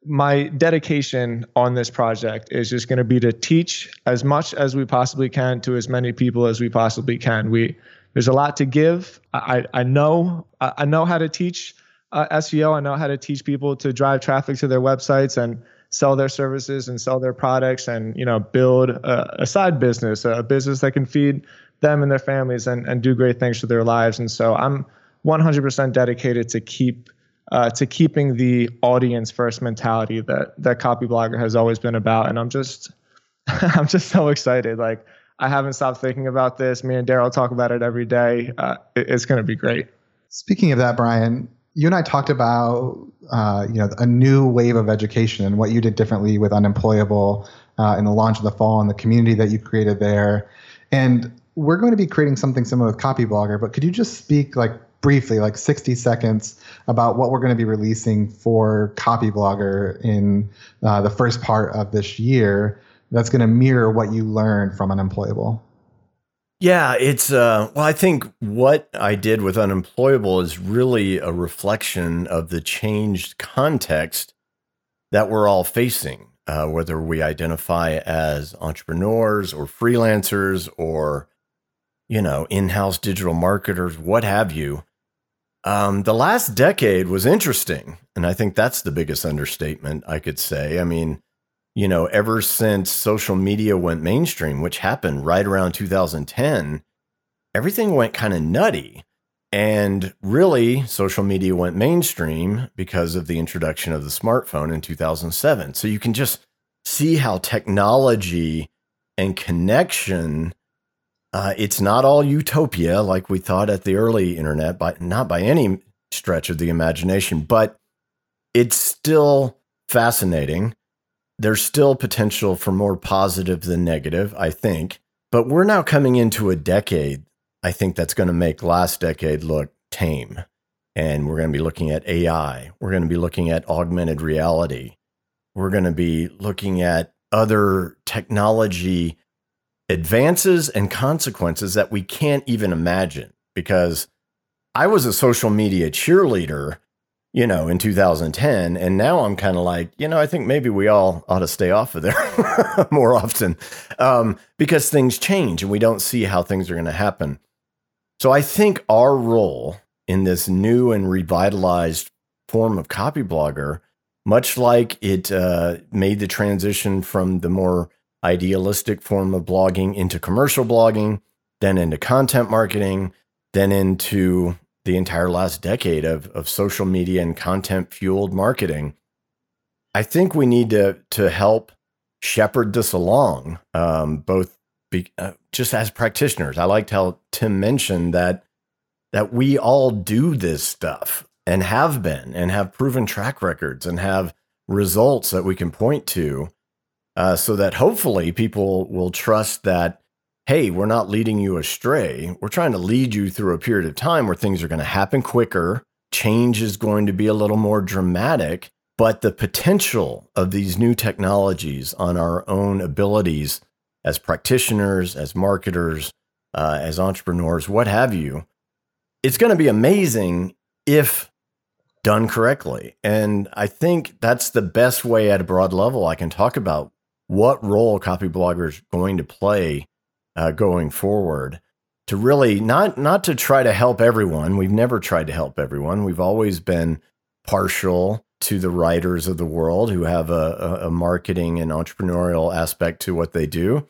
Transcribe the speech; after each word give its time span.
my 0.06 0.44
dedication 0.50 1.46
on 1.56 1.76
this 1.76 1.90
project 1.90 2.50
is 2.52 2.70
just 2.70 2.88
going 2.88 2.98
to 2.98 3.04
be 3.04 3.20
to 3.20 3.32
teach 3.32 3.92
as 4.06 4.24
much 4.24 4.54
as 4.54 4.76
we 4.76 4.86
possibly 4.86 5.30
can 5.30 5.62
to 5.62 5.76
as 5.76 5.88
many 5.88 6.12
people 6.12 6.48
as 6.48 6.60
we 6.60 6.70
possibly 6.70 7.18
can. 7.18 7.52
We 7.52 7.78
there's 8.14 8.28
a 8.28 8.34
lot 8.34 8.58
to 8.58 8.66
give. 8.66 9.20
I 9.34 9.66
I 9.74 9.84
know 9.84 10.46
I 10.60 10.86
know 10.86 11.06
how 11.06 11.18
to 11.18 11.30
teach 11.30 11.76
uh, 12.12 12.28
SEO. 12.38 12.74
I 12.76 12.80
know 12.80 12.96
how 12.96 13.08
to 13.08 13.18
teach 13.18 13.46
people 13.46 13.76
to 13.78 13.94
drive 13.94 14.22
traffic 14.22 14.58
to 14.58 14.68
their 14.68 14.82
websites 14.82 15.38
and 15.38 15.62
sell 15.92 16.16
their 16.16 16.30
services 16.30 16.88
and 16.88 17.00
sell 17.00 17.20
their 17.20 17.34
products 17.34 17.88
and 17.88 18.16
you 18.18 18.26
know 18.26 18.40
build 18.40 18.90
a, 18.90 19.44
a, 19.44 19.46
side 19.46 19.80
business 19.80 20.24
a 20.26 20.42
business 20.42 20.80
that 20.80 20.94
can 20.94 21.06
feed 21.06 21.46
them 21.82 22.02
and 22.02 22.10
their 22.10 22.20
families 22.20 22.66
and, 22.66 22.88
and 22.88 23.02
do 23.02 23.14
great 23.14 23.40
things 23.40 23.60
for 23.60 23.68
their 23.68 23.84
lives 23.84 24.18
and 24.18 24.32
so 24.32 24.56
i'm 24.56 24.86
100% 25.26 25.92
dedicated 25.92 26.48
to 26.50 26.62
keep 26.62 27.10
uh, 27.52 27.70
to 27.72 27.86
keeping 27.86 28.38
the 28.38 28.70
audience 28.82 29.30
first 29.32 29.62
mentality 29.62 30.22
that 30.22 30.54
that 30.58 30.80
copyblogger 30.80 31.40
has 31.40 31.56
always 31.56 31.80
been 31.80 31.96
about. 31.96 32.30
And 32.30 32.40
i'm 32.40 32.50
just 32.50 32.92
i'm 33.48 33.88
just 33.88 34.10
so 34.10 34.30
excited. 34.30 34.78
Like 34.78 35.06
i 35.40 35.48
haven't 35.48 35.74
stopped 35.74 36.02
thinking 36.02 36.28
about 36.28 36.58
this. 36.58 36.84
Me 36.84 36.96
and 36.96 37.08
darrell 37.08 37.30
talk 37.30 37.52
about 37.52 37.72
it 37.72 37.82
every 37.82 38.06
day. 38.06 38.52
Uh, 38.58 38.78
it, 38.96 39.10
it's 39.10 39.26
going 39.26 39.38
to 39.38 39.44
be 39.44 39.56
great. 39.56 39.88
Speaking 40.30 40.72
of 40.72 40.78
that 40.78 40.98
brian 40.98 41.48
you 41.74 41.88
and 41.88 41.96
I 41.96 42.02
talked 42.02 42.30
about 42.30 43.08
uh, 43.32 43.68
you 43.70 43.76
know 43.76 43.90
a 43.98 44.06
new 44.06 44.46
wave 44.46 44.76
of 44.76 44.90
education 44.90 45.46
and 45.46 45.58
what 45.58 45.72
you 45.72 45.82
did 45.82 45.96
differently 45.96 46.38
with 46.38 46.52
Unemployable 46.52 47.48
uh, 47.78 47.96
in 47.98 48.06
the 48.06 48.12
launch 48.12 48.38
of 48.38 48.44
the 48.44 48.52
fall 48.52 48.82
and 48.82 48.90
the 48.90 48.94
community 48.94 49.34
that 49.36 49.50
you 49.50 49.60
created 49.60 50.00
there. 50.00 50.50
And 50.92 51.32
we're 51.56 51.78
going 51.78 51.92
to 51.92 51.98
be 51.98 52.08
creating 52.08 52.36
something 52.36 52.66
similar 52.66 52.92
with 52.92 53.00
Copyblogger, 53.00 53.60
but 53.60 53.74
could 53.74 53.84
you 53.84 53.92
just 53.92 54.18
speak 54.18 54.56
like 54.56 54.72
briefly, 55.02 55.40
like 55.40 55.58
60 55.58 55.96
seconds, 55.96 56.60
about 56.88 57.18
what 57.18 57.32
we're 57.32 57.40
going 57.40 57.52
to 57.52 57.56
be 57.56 57.66
releasing 57.66 58.30
for 58.30 58.94
Copyblogger 58.96 60.00
in 60.02 60.50
uh, 60.84 61.02
the 61.02 61.10
first 61.10 61.42
part 61.42 61.74
of 61.76 61.92
this 61.92 62.20
year 62.20 62.80
that's 63.12 63.30
going 63.30 63.42
to 63.42 63.48
mirror 63.48 63.92
what 63.92 64.14
you 64.14 64.24
learned 64.24 64.78
from 64.78 64.92
Unemployable? 64.92 65.62
Yeah, 66.62 66.94
it's 67.00 67.32
uh 67.32 67.72
well 67.74 67.84
I 67.84 67.92
think 67.92 68.32
what 68.38 68.88
I 68.94 69.16
did 69.16 69.42
with 69.42 69.58
unemployable 69.58 70.42
is 70.42 70.60
really 70.60 71.18
a 71.18 71.32
reflection 71.32 72.28
of 72.28 72.50
the 72.50 72.62
changed 72.62 73.40
context 73.40 74.36
that 75.12 75.28
we're 75.28 75.48
all 75.48 75.64
facing. 75.64 76.28
Uh, 76.48 76.68
whether 76.68 77.02
we 77.02 77.22
identify 77.22 77.98
as 78.06 78.56
entrepreneurs 78.60 79.54
or 79.54 79.66
freelancers 79.66 80.70
or 80.78 81.30
you 82.08 82.22
know 82.22 82.46
in-house 82.52 83.00
digital 83.00 83.34
marketers 83.34 83.98
what 83.98 84.24
have 84.24 84.52
you 84.52 84.84
um, 85.64 86.04
the 86.04 86.14
last 86.14 86.56
decade 86.56 87.08
was 87.08 87.26
interesting 87.26 87.98
and 88.16 88.26
i 88.26 88.34
think 88.34 88.56
that's 88.56 88.82
the 88.82 88.92
biggest 88.92 89.26
understatement 89.26 90.04
i 90.08 90.20
could 90.20 90.40
say 90.40 90.80
i 90.80 90.84
mean 90.84 91.22
you 91.76 91.88
know, 91.88 92.06
ever 92.08 92.42
since 92.42 92.92
social 92.92 93.36
media 93.36 93.78
went 93.78 94.02
mainstream, 94.02 94.62
which 94.62 94.80
happened 94.80 95.26
right 95.26 95.46
around 95.46 95.72
2010, 95.74 96.84
everything 97.56 97.96
went 97.96 98.14
kind 98.14 98.34
of 98.34 98.42
nutty. 98.42 99.04
And 99.54 100.14
really, 100.22 100.84
social 100.84 101.24
media 101.24 101.56
went 101.56 101.76
mainstream 101.76 102.70
because 102.76 103.16
of 103.16 103.28
the 103.28 103.38
introduction 103.38 103.92
of 103.92 104.04
the 104.04 104.10
smartphone 104.10 104.74
in 104.74 104.80
2007. 104.80 105.74
So 105.74 105.88
you 105.88 106.00
can 106.00 106.14
just 106.14 106.46
see 106.86 107.18
how 107.18 107.38
technology 107.38 108.70
and 109.18 109.36
connection 109.36 110.54
uh, 111.34 111.54
it's 111.58 111.82
not 111.82 112.06
all 112.06 112.24
utopia 112.24 113.02
like 113.02 113.30
we 113.30 113.40
thought 113.40 113.70
at 113.70 113.84
the 113.84 113.96
early 113.96 114.38
internet, 114.38 114.78
but 114.78 115.02
not 115.02 115.28
by 115.28 115.42
any 115.42 115.80
stretch 116.12 116.50
of 116.50 116.58
the 116.58 116.70
imagination, 116.70 117.42
but 117.42 117.78
it's 118.54 118.76
still 118.76 119.58
fascinating 119.88 120.74
there's 121.42 121.62
still 121.64 121.96
potential 121.96 122.56
for 122.56 122.72
more 122.72 122.96
positive 122.96 123.62
than 123.62 123.84
negative, 123.84 124.34
I 124.38 124.52
think. 124.52 125.00
But 125.32 125.48
we're 125.48 125.64
now 125.64 125.82
coming 125.82 126.16
into 126.16 126.52
a 126.52 126.56
decade, 126.56 127.24
I 127.64 127.72
think, 127.72 127.96
that's 127.96 128.14
going 128.14 128.28
to 128.28 128.34
make 128.34 128.62
last 128.62 129.00
decade 129.00 129.44
look 129.44 129.74
tame. 129.90 130.44
And 130.96 131.28
we're 131.28 131.38
going 131.38 131.52
to 131.52 131.58
be 131.58 131.64
looking 131.64 131.90
at 131.90 132.08
AI. 132.08 132.72
We're 132.80 132.92
going 132.92 133.02
to 133.02 133.10
be 133.10 133.18
looking 133.18 133.50
at 133.50 133.68
augmented 133.68 134.22
reality. 134.22 134.98
We're 135.56 135.72
going 135.72 135.86
to 135.86 135.92
be 135.92 136.28
looking 136.28 136.84
at 136.84 137.14
other 137.32 137.98
technology 138.06 139.18
advances 139.92 140.70
and 140.70 140.90
consequences 140.90 141.74
that 141.76 141.92
we 141.92 142.02
can't 142.02 142.44
even 142.48 142.72
imagine. 142.72 143.34
Because 143.54 144.08
I 144.74 144.88
was 144.88 145.06
a 145.06 145.14
social 145.14 145.50
media 145.50 145.92
cheerleader 145.92 146.78
you 147.34 147.48
know, 147.48 147.68
in 147.68 147.78
2010. 147.78 148.76
And 148.76 148.98
now 148.98 149.20
I'm 149.20 149.36
kind 149.36 149.58
of 149.58 149.64
like, 149.64 149.92
you 149.98 150.08
know, 150.08 150.20
I 150.20 150.28
think 150.28 150.46
maybe 150.46 150.70
we 150.70 150.88
all 150.88 151.24
ought 151.28 151.40
to 151.40 151.48
stay 151.48 151.72
off 151.72 151.96
of 151.96 152.02
there 152.02 152.88
more 152.92 153.16
often 153.16 153.58
um, 154.00 154.38
because 154.58 154.90
things 154.90 155.18
change 155.18 155.62
and 155.62 155.72
we 155.72 155.80
don't 155.80 156.02
see 156.02 156.24
how 156.24 156.44
things 156.44 156.70
are 156.70 156.76
going 156.76 156.86
to 156.86 156.92
happen. 156.92 157.40
So 158.20 158.32
I 158.32 158.42
think 158.42 158.84
our 158.90 159.16
role 159.16 159.78
in 160.08 160.26
this 160.26 160.50
new 160.50 160.92
and 160.92 161.10
revitalized 161.10 162.12
form 162.50 162.78
of 162.78 162.90
copyblogger, 162.90 163.80
much 164.26 164.58
like 164.58 164.98
it 165.02 165.32
uh, 165.32 165.78
made 165.92 166.20
the 166.20 166.28
transition 166.28 167.02
from 167.02 167.40
the 167.40 167.50
more 167.50 167.90
idealistic 168.24 169.02
form 169.02 169.34
of 169.34 169.46
blogging 169.46 169.96
into 169.96 170.20
commercial 170.20 170.66
blogging, 170.66 171.22
then 171.60 171.78
into 171.78 171.98
content 171.98 172.50
marketing, 172.50 173.14
then 173.54 173.72
into 173.72 174.58
the 174.86 174.98
entire 174.98 175.30
last 175.30 175.62
decade 175.62 176.06
of, 176.06 176.28
of 176.28 176.50
social 176.50 176.86
media 176.86 177.22
and 177.22 177.38
content 177.38 177.94
fueled 177.94 178.34
marketing. 178.34 178.96
I 179.94 180.04
think 180.04 180.34
we 180.34 180.46
need 180.46 180.70
to 180.72 181.00
to 181.12 181.30
help 181.30 181.72
shepherd 182.22 182.74
this 182.74 182.94
along, 182.94 183.60
um, 183.74 184.18
both 184.18 184.58
be, 184.90 185.08
uh, 185.18 185.34
just 185.52 185.74
as 185.74 185.90
practitioners. 185.92 186.58
I 186.58 186.66
liked 186.66 186.92
how 186.92 187.20
Tim 187.32 187.60
mentioned 187.60 188.14
that 188.14 188.44
that 189.12 189.34
we 189.34 189.58
all 189.58 189.92
do 189.92 190.36
this 190.36 190.64
stuff 190.64 191.28
and 191.46 191.64
have 191.64 192.02
been 192.02 192.34
and 192.34 192.50
have 192.52 192.72
proven 192.72 193.06
track 193.06 193.42
records 193.42 193.86
and 193.86 194.00
have 194.00 194.34
results 194.68 195.32
that 195.32 195.44
we 195.44 195.56
can 195.56 195.70
point 195.72 196.06
to, 196.08 196.50
uh, 197.16 197.36
so 197.36 197.56
that 197.56 197.76
hopefully 197.76 198.32
people 198.32 198.88
will 198.90 199.12
trust 199.12 199.64
that. 199.64 200.02
Hey, 200.48 200.72
we're 200.72 200.86
not 200.88 201.10
leading 201.10 201.40
you 201.40 201.58
astray. 201.58 202.36
We're 202.42 202.50
trying 202.50 202.72
to 202.72 202.78
lead 202.78 203.14
you 203.14 203.30
through 203.30 203.54
a 203.54 203.60
period 203.60 203.88
of 203.88 203.96
time 203.96 204.26
where 204.26 204.36
things 204.36 204.64
are 204.64 204.68
going 204.68 204.80
to 204.80 204.86
happen 204.86 205.22
quicker. 205.22 205.84
Change 206.12 206.62
is 206.62 206.78
going 206.78 207.06
to 207.06 207.14
be 207.14 207.28
a 207.28 207.34
little 207.34 207.58
more 207.58 207.82
dramatic 207.82 208.72
but 209.02 209.22
the 209.22 209.32
potential 209.32 210.30
of 210.36 210.52
these 210.52 210.78
new 210.78 210.94
technologies 210.94 211.96
on 211.96 212.18
our 212.18 212.48
own 212.48 212.82
abilities 212.82 213.60
as 214.06 214.20
practitioners, 214.20 215.16
as 215.16 215.34
marketers, 215.34 216.12
uh, 216.54 216.78
as 216.80 217.00
entrepreneurs, 217.00 217.68
what 217.68 217.88
have 217.88 218.14
you, 218.14 218.46
it's 219.24 219.40
going 219.40 219.50
to 219.50 219.56
be 219.56 219.68
amazing 219.68 220.54
if 220.86 221.32
done 222.04 222.28
correctly. 222.28 222.96
And 223.04 223.50
I 223.54 223.66
think 223.66 224.20
that's 224.22 224.52
the 224.52 224.62
best 224.62 225.04
way 225.04 225.32
at 225.32 225.42
a 225.42 225.46
broad 225.46 225.74
level 225.74 226.06
I 226.06 226.14
can 226.14 226.30
talk 226.30 226.56
about 226.56 226.92
what 227.32 227.64
role 227.64 227.98
copyblogger's 227.98 228.82
going 228.92 229.16
to 229.16 229.24
play 229.24 229.88
uh, 230.36 230.52
going 230.52 230.90
forward 230.90 231.62
to 232.06 232.18
really 232.18 232.60
not 232.60 232.98
not 232.98 233.24
to 233.24 233.34
try 233.34 233.64
to 233.64 233.72
help 233.72 234.02
everyone. 234.02 234.58
We've 234.58 234.70
never 234.70 235.00
tried 235.00 235.28
to 235.28 235.34
help 235.34 235.58
everyone. 235.58 236.04
We've 236.04 236.20
always 236.20 236.60
been 236.60 237.02
partial 237.48 238.26
to 238.42 238.60
the 238.60 238.70
writers 238.70 239.28
of 239.28 239.38
the 239.38 239.46
world 239.46 239.92
who 239.92 240.04
have 240.04 240.30
a, 240.30 240.80
a, 240.82 240.92
marketing 240.92 241.60
and 241.60 241.72
entrepreneurial 241.72 242.54
aspect 242.54 243.02
to 243.04 243.16
what 243.16 243.32
they 243.32 243.48
do, 243.48 243.88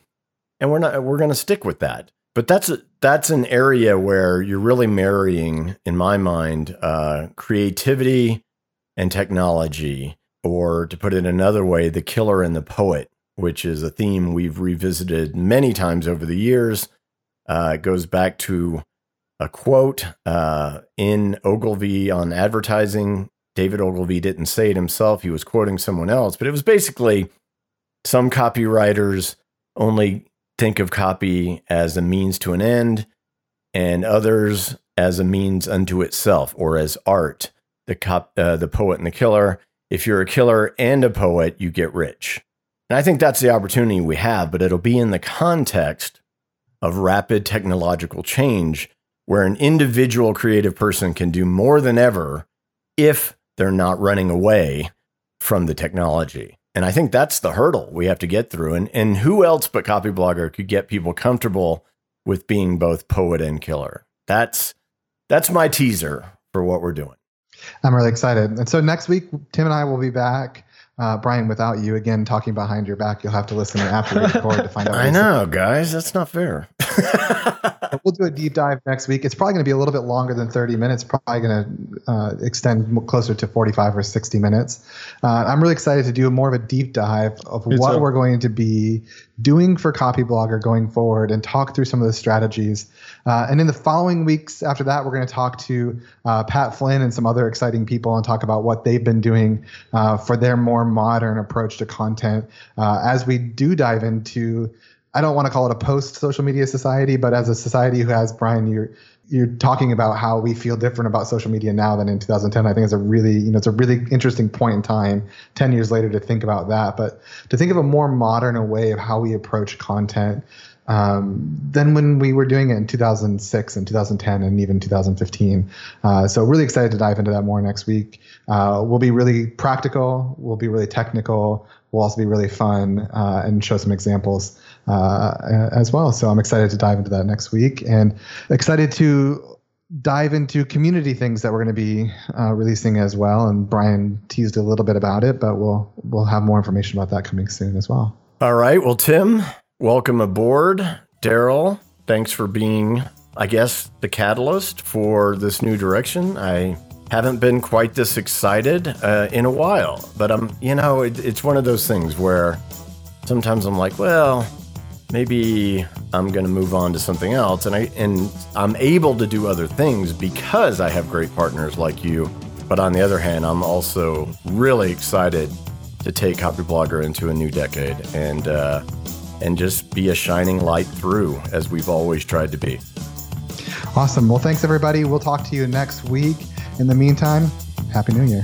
and 0.59 0.69
we're 0.69 0.77
not 0.77 1.01
we're 1.01 1.17
going 1.17 1.31
to 1.31 1.35
stick 1.35 1.65
with 1.65 1.79
that. 1.79 2.11
But 2.35 2.47
that's 2.47 2.69
a, 2.69 2.83
that's 3.01 3.31
an 3.31 3.47
area 3.47 3.97
where 3.97 4.39
you're 4.39 4.59
really 4.59 4.87
marrying, 4.87 5.77
in 5.83 5.97
my 5.97 6.17
mind, 6.17 6.77
uh, 6.79 7.29
creativity 7.35 8.43
and 8.95 9.11
technology, 9.11 10.15
or 10.43 10.85
to 10.85 10.95
put 10.95 11.15
it 11.15 11.25
another 11.25 11.65
way, 11.65 11.89
the 11.89 12.03
killer 12.03 12.43
and 12.43 12.55
the 12.55 12.61
poet, 12.61 13.09
which 13.41 13.65
is 13.65 13.83
a 13.83 13.89
theme 13.89 14.33
we've 14.33 14.59
revisited 14.59 15.35
many 15.35 15.73
times 15.73 16.07
over 16.07 16.25
the 16.25 16.37
years. 16.37 16.87
Uh, 17.47 17.71
it 17.75 17.81
goes 17.81 18.05
back 18.05 18.37
to 18.37 18.83
a 19.39 19.49
quote 19.49 20.05
uh, 20.25 20.81
in 20.97 21.37
Ogilvy 21.43 22.11
on 22.11 22.31
advertising 22.31 23.29
David 23.55 23.81
Ogilvy 23.81 24.19
didn't 24.19 24.45
say 24.45 24.69
it 24.69 24.75
himself. 24.75 25.23
He 25.23 25.29
was 25.29 25.43
quoting 25.43 25.77
someone 25.77 26.09
else, 26.09 26.37
but 26.37 26.47
it 26.47 26.51
was 26.51 26.63
basically 26.63 27.29
some 28.05 28.29
copywriters 28.29 29.35
only 29.75 30.25
think 30.57 30.79
of 30.79 30.91
copy 30.91 31.63
as 31.69 31.97
a 31.97 32.01
means 32.01 32.39
to 32.39 32.53
an 32.53 32.61
end, 32.61 33.07
and 33.73 34.05
others 34.05 34.75
as 34.97 35.19
a 35.19 35.23
means 35.23 35.67
unto 35.67 36.01
itself 36.01 36.53
or 36.57 36.77
as 36.77 36.97
art. 37.05 37.51
The 37.87 37.95
cop, 37.95 38.31
uh, 38.37 38.57
the 38.57 38.67
poet 38.67 38.99
and 38.99 39.07
the 39.07 39.11
killer. 39.11 39.59
If 39.89 40.07
you're 40.07 40.21
a 40.21 40.25
killer 40.25 40.73
and 40.79 41.03
a 41.03 41.09
poet, 41.09 41.55
you 41.59 41.71
get 41.71 41.93
rich. 41.93 42.41
And 42.91 42.97
I 42.97 43.03
think 43.03 43.21
that's 43.21 43.39
the 43.39 43.51
opportunity 43.51 44.01
we 44.01 44.17
have, 44.17 44.51
but 44.51 44.61
it'll 44.61 44.77
be 44.77 44.99
in 44.99 45.11
the 45.11 45.17
context 45.17 46.19
of 46.81 46.97
rapid 46.97 47.45
technological 47.45 48.21
change 48.21 48.89
where 49.25 49.43
an 49.43 49.55
individual 49.55 50.33
creative 50.33 50.75
person 50.75 51.13
can 51.13 51.31
do 51.31 51.45
more 51.45 51.79
than 51.79 51.97
ever 51.97 52.45
if 52.97 53.37
they're 53.55 53.71
not 53.71 53.97
running 53.97 54.29
away 54.29 54.91
from 55.39 55.67
the 55.67 55.73
technology. 55.73 56.57
And 56.75 56.83
I 56.83 56.91
think 56.91 57.13
that's 57.13 57.39
the 57.39 57.53
hurdle 57.53 57.87
we 57.93 58.07
have 58.07 58.19
to 58.19 58.27
get 58.27 58.49
through. 58.49 58.73
And, 58.73 58.89
and 58.89 59.19
who 59.19 59.45
else 59.45 59.69
but 59.69 59.85
Copyblogger 59.85 60.51
could 60.51 60.67
get 60.67 60.89
people 60.89 61.13
comfortable 61.13 61.85
with 62.25 62.45
being 62.45 62.77
both 62.77 63.07
poet 63.07 63.39
and 63.39 63.61
killer? 63.61 64.05
That's 64.27 64.73
that's 65.29 65.49
my 65.49 65.69
teaser 65.69 66.29
for 66.51 66.61
what 66.61 66.81
we're 66.81 66.91
doing. 66.91 67.15
I'm 67.85 67.95
really 67.95 68.09
excited. 68.09 68.51
And 68.51 68.67
so 68.67 68.81
next 68.81 69.07
week, 69.07 69.29
Tim 69.53 69.65
and 69.65 69.73
I 69.73 69.85
will 69.85 69.97
be 69.97 70.09
back. 70.09 70.65
Uh, 71.01 71.17
Brian, 71.17 71.47
without 71.47 71.79
you 71.79 71.95
again 71.95 72.25
talking 72.25 72.53
behind 72.53 72.85
your 72.85 72.95
back, 72.95 73.23
you'll 73.23 73.33
have 73.33 73.47
to 73.47 73.55
listen 73.55 73.81
after 73.81 74.19
we 74.19 74.25
record 74.27 74.57
to 74.57 74.69
find 74.69 74.87
out. 74.87 74.93
I 74.93 75.09
know, 75.09 75.47
guys. 75.47 75.91
That's 75.91 76.13
not 76.13 76.29
fair. 76.29 76.69
we'll 78.03 78.11
do 78.11 78.23
a 78.25 78.29
deep 78.29 78.53
dive 78.53 78.79
next 78.85 79.07
week. 79.07 79.25
It's 79.25 79.35
probably 79.35 79.53
going 79.53 79.65
to 79.65 79.67
be 79.67 79.71
a 79.71 79.77
little 79.77 79.93
bit 79.93 80.03
longer 80.03 80.33
than 80.33 80.49
30 80.49 80.75
minutes, 80.75 81.03
probably 81.03 81.41
going 81.41 81.95
to 82.05 82.11
uh, 82.11 82.35
extend 82.41 83.07
closer 83.07 83.33
to 83.33 83.47
45 83.47 83.97
or 83.97 84.03
60 84.03 84.39
minutes. 84.39 84.87
Uh, 85.23 85.45
I'm 85.47 85.59
really 85.59 85.73
excited 85.73 86.05
to 86.05 86.11
do 86.11 86.29
more 86.29 86.53
of 86.53 86.53
a 86.53 86.63
deep 86.63 86.93
dive 86.93 87.39
of 87.47 87.65
Me 87.65 87.77
what 87.77 87.93
too. 87.93 87.99
we're 87.99 88.11
going 88.11 88.39
to 88.39 88.49
be 88.49 89.01
doing 89.41 89.77
for 89.77 89.91
Copyblogger 89.91 90.61
going 90.61 90.89
forward 90.89 91.31
and 91.31 91.43
talk 91.43 91.75
through 91.75 91.85
some 91.85 91.99
of 92.01 92.07
the 92.07 92.13
strategies. 92.13 92.89
Uh, 93.25 93.47
and 93.49 93.59
in 93.59 93.67
the 93.67 93.73
following 93.73 94.25
weeks 94.25 94.61
after 94.61 94.83
that, 94.83 95.03
we're 95.03 95.11
going 95.11 95.25
to 95.25 95.33
talk 95.33 95.57
to 95.59 95.99
uh, 96.25 96.43
Pat 96.43 96.75
Flynn 96.75 97.01
and 97.01 97.13
some 97.13 97.25
other 97.25 97.47
exciting 97.47 97.85
people 97.85 98.15
and 98.15 98.25
talk 98.25 98.43
about 98.43 98.63
what 98.63 98.83
they've 98.83 99.03
been 99.03 99.21
doing 99.21 99.65
uh, 99.93 100.17
for 100.17 100.37
their 100.37 100.57
more 100.57 100.85
modern 100.91 101.37
approach 101.37 101.77
to 101.77 101.85
content 101.85 102.45
uh, 102.77 103.01
as 103.03 103.25
we 103.25 103.37
do 103.37 103.75
dive 103.75 104.03
into 104.03 104.73
I 105.13 105.19
don't 105.19 105.35
want 105.35 105.45
to 105.45 105.51
call 105.51 105.65
it 105.69 105.73
a 105.73 105.77
post 105.77 106.15
social 106.15 106.45
media 106.45 106.65
society, 106.65 107.17
but 107.17 107.33
as 107.33 107.49
a 107.49 107.55
society 107.55 107.99
who 107.99 108.09
has 108.09 108.31
Brian, 108.31 108.67
you're 108.67 108.91
you're 109.27 109.47
talking 109.47 109.93
about 109.93 110.17
how 110.17 110.39
we 110.39 110.53
feel 110.53 110.75
different 110.75 111.07
about 111.07 111.25
social 111.25 111.49
media 111.49 111.71
now 111.71 111.95
than 111.95 112.09
in 112.09 112.19
2010. 112.19 112.65
I 112.65 112.73
think 112.73 112.83
it's 112.83 112.91
a 112.91 112.97
really, 112.97 113.37
you 113.37 113.51
know, 113.51 113.57
it's 113.57 113.67
a 113.67 113.71
really 113.71 114.05
interesting 114.11 114.49
point 114.49 114.75
in 114.75 114.81
time, 114.81 115.25
10 115.55 115.71
years 115.71 115.89
later, 115.89 116.09
to 116.09 116.19
think 116.19 116.43
about 116.43 116.67
that. 116.67 116.97
But 116.97 117.21
to 117.49 117.55
think 117.55 117.71
of 117.71 117.77
a 117.77 117.83
more 117.83 118.09
modern 118.09 118.69
way 118.69 118.91
of 118.91 118.99
how 118.99 119.21
we 119.21 119.33
approach 119.33 119.77
content 119.77 120.43
um, 120.87 121.57
than 121.71 121.93
when 121.93 122.19
we 122.19 122.33
were 122.33 122.45
doing 122.45 122.69
it 122.69 122.75
in 122.75 122.87
2006 122.87 123.75
and 123.75 123.87
2010 123.87 124.43
and 124.43 124.59
even 124.59 124.79
2015. 124.79 125.69
Uh, 126.03 126.27
so 126.27 126.43
really 126.43 126.63
excited 126.63 126.91
to 126.91 126.97
dive 126.97 127.19
into 127.19 127.31
that 127.31 127.43
more 127.43 127.61
next 127.61 127.87
week. 127.87 128.19
Uh, 128.47 128.83
we'll 128.85 128.99
be 128.99 129.11
really 129.11 129.47
practical. 129.47 130.35
We'll 130.37 130.57
be 130.57 130.67
really 130.67 130.87
technical. 130.87 131.67
We'll 131.91 132.03
also 132.03 132.17
be 132.17 132.25
really 132.25 132.49
fun 132.49 132.99
uh, 133.13 133.43
and 133.45 133.63
show 133.63 133.77
some 133.77 133.91
examples 133.91 134.59
uh, 134.87 135.69
as 135.71 135.91
well. 135.91 136.11
So 136.11 136.29
I'm 136.29 136.39
excited 136.39 136.69
to 136.71 136.77
dive 136.77 136.97
into 136.97 137.09
that 137.11 137.25
next 137.25 137.51
week 137.51 137.81
and 137.83 138.17
excited 138.49 138.91
to 138.93 139.57
dive 140.01 140.33
into 140.33 140.63
community 140.63 141.13
things 141.13 141.41
that 141.41 141.51
we're 141.51 141.63
going 141.63 141.75
to 141.75 141.81
be 141.81 142.11
uh, 142.39 142.53
releasing 142.53 142.97
as 142.97 143.15
well. 143.15 143.47
And 143.47 143.69
Brian 143.69 144.21
teased 144.29 144.55
a 144.55 144.61
little 144.61 144.85
bit 144.85 144.95
about 144.95 145.23
it, 145.23 145.39
but 145.39 145.55
we'll 145.55 145.91
we'll 146.03 146.25
have 146.25 146.43
more 146.43 146.57
information 146.57 146.97
about 146.97 147.09
that 147.11 147.25
coming 147.25 147.49
soon 147.49 147.75
as 147.75 147.89
well. 147.89 148.17
All 148.39 148.55
right. 148.55 148.81
Well, 148.81 148.95
Tim, 148.95 149.43
welcome 149.81 150.21
aboard. 150.21 150.99
Darrell, 151.21 151.79
thanks 152.05 152.31
for 152.31 152.45
being, 152.45 153.01
I 153.35 153.47
guess, 153.47 153.89
the 153.99 154.07
catalyst 154.07 154.83
for 154.83 155.35
this 155.35 155.63
new 155.63 155.75
direction. 155.75 156.37
I 156.37 156.77
haven't 157.09 157.39
been 157.39 157.61
quite 157.61 157.95
this 157.95 158.15
excited 158.15 158.87
uh, 158.87 159.27
in 159.33 159.45
a 159.45 159.49
while, 159.49 160.07
but 160.19 160.29
I'm, 160.29 160.55
you 160.61 160.75
know, 160.75 161.01
it, 161.01 161.17
it's 161.25 161.43
one 161.43 161.57
of 161.57 161.65
those 161.65 161.87
things 161.87 162.15
where 162.15 162.59
sometimes 163.25 163.65
I'm 163.65 163.75
like, 163.75 163.97
well, 163.97 164.47
maybe 165.11 165.83
I'm 166.13 166.27
going 166.31 166.45
to 166.45 166.51
move 166.51 166.75
on 166.75 166.93
to 166.93 166.99
something 166.99 167.33
else. 167.33 167.65
And 167.65 167.75
I 167.75 167.89
and 167.95 168.31
I'm 168.55 168.75
able 168.75 169.17
to 169.17 169.25
do 169.25 169.47
other 169.47 169.65
things 169.65 170.13
because 170.13 170.79
I 170.79 170.91
have 170.91 171.09
great 171.09 171.35
partners 171.35 171.79
like 171.79 172.03
you. 172.03 172.29
But 172.69 172.79
on 172.79 172.93
the 172.93 173.01
other 173.01 173.17
hand, 173.17 173.47
I'm 173.47 173.63
also 173.63 174.29
really 174.45 174.91
excited 174.91 175.49
to 176.03 176.11
take 176.11 176.37
Copyblogger 176.37 177.03
into 177.03 177.29
a 177.29 177.33
new 177.33 177.49
decade 177.49 177.97
and 178.13 178.47
uh, 178.47 178.83
and 179.41 179.57
just 179.57 179.93
be 179.93 180.09
a 180.09 180.15
shining 180.15 180.59
light 180.61 180.85
through 180.85 181.41
as 181.51 181.69
we've 181.69 181.89
always 181.89 182.23
tried 182.25 182.51
to 182.51 182.57
be. 182.57 182.79
Awesome. 183.95 184.29
Well, 184.29 184.39
thanks 184.39 184.63
everybody. 184.63 185.03
We'll 185.03 185.19
talk 185.19 185.43
to 185.49 185.55
you 185.55 185.67
next 185.67 186.05
week. 186.05 186.37
In 186.79 186.87
the 186.87 186.95
meantime, 186.95 187.51
Happy 187.91 188.13
New 188.13 188.23
Year. 188.23 188.43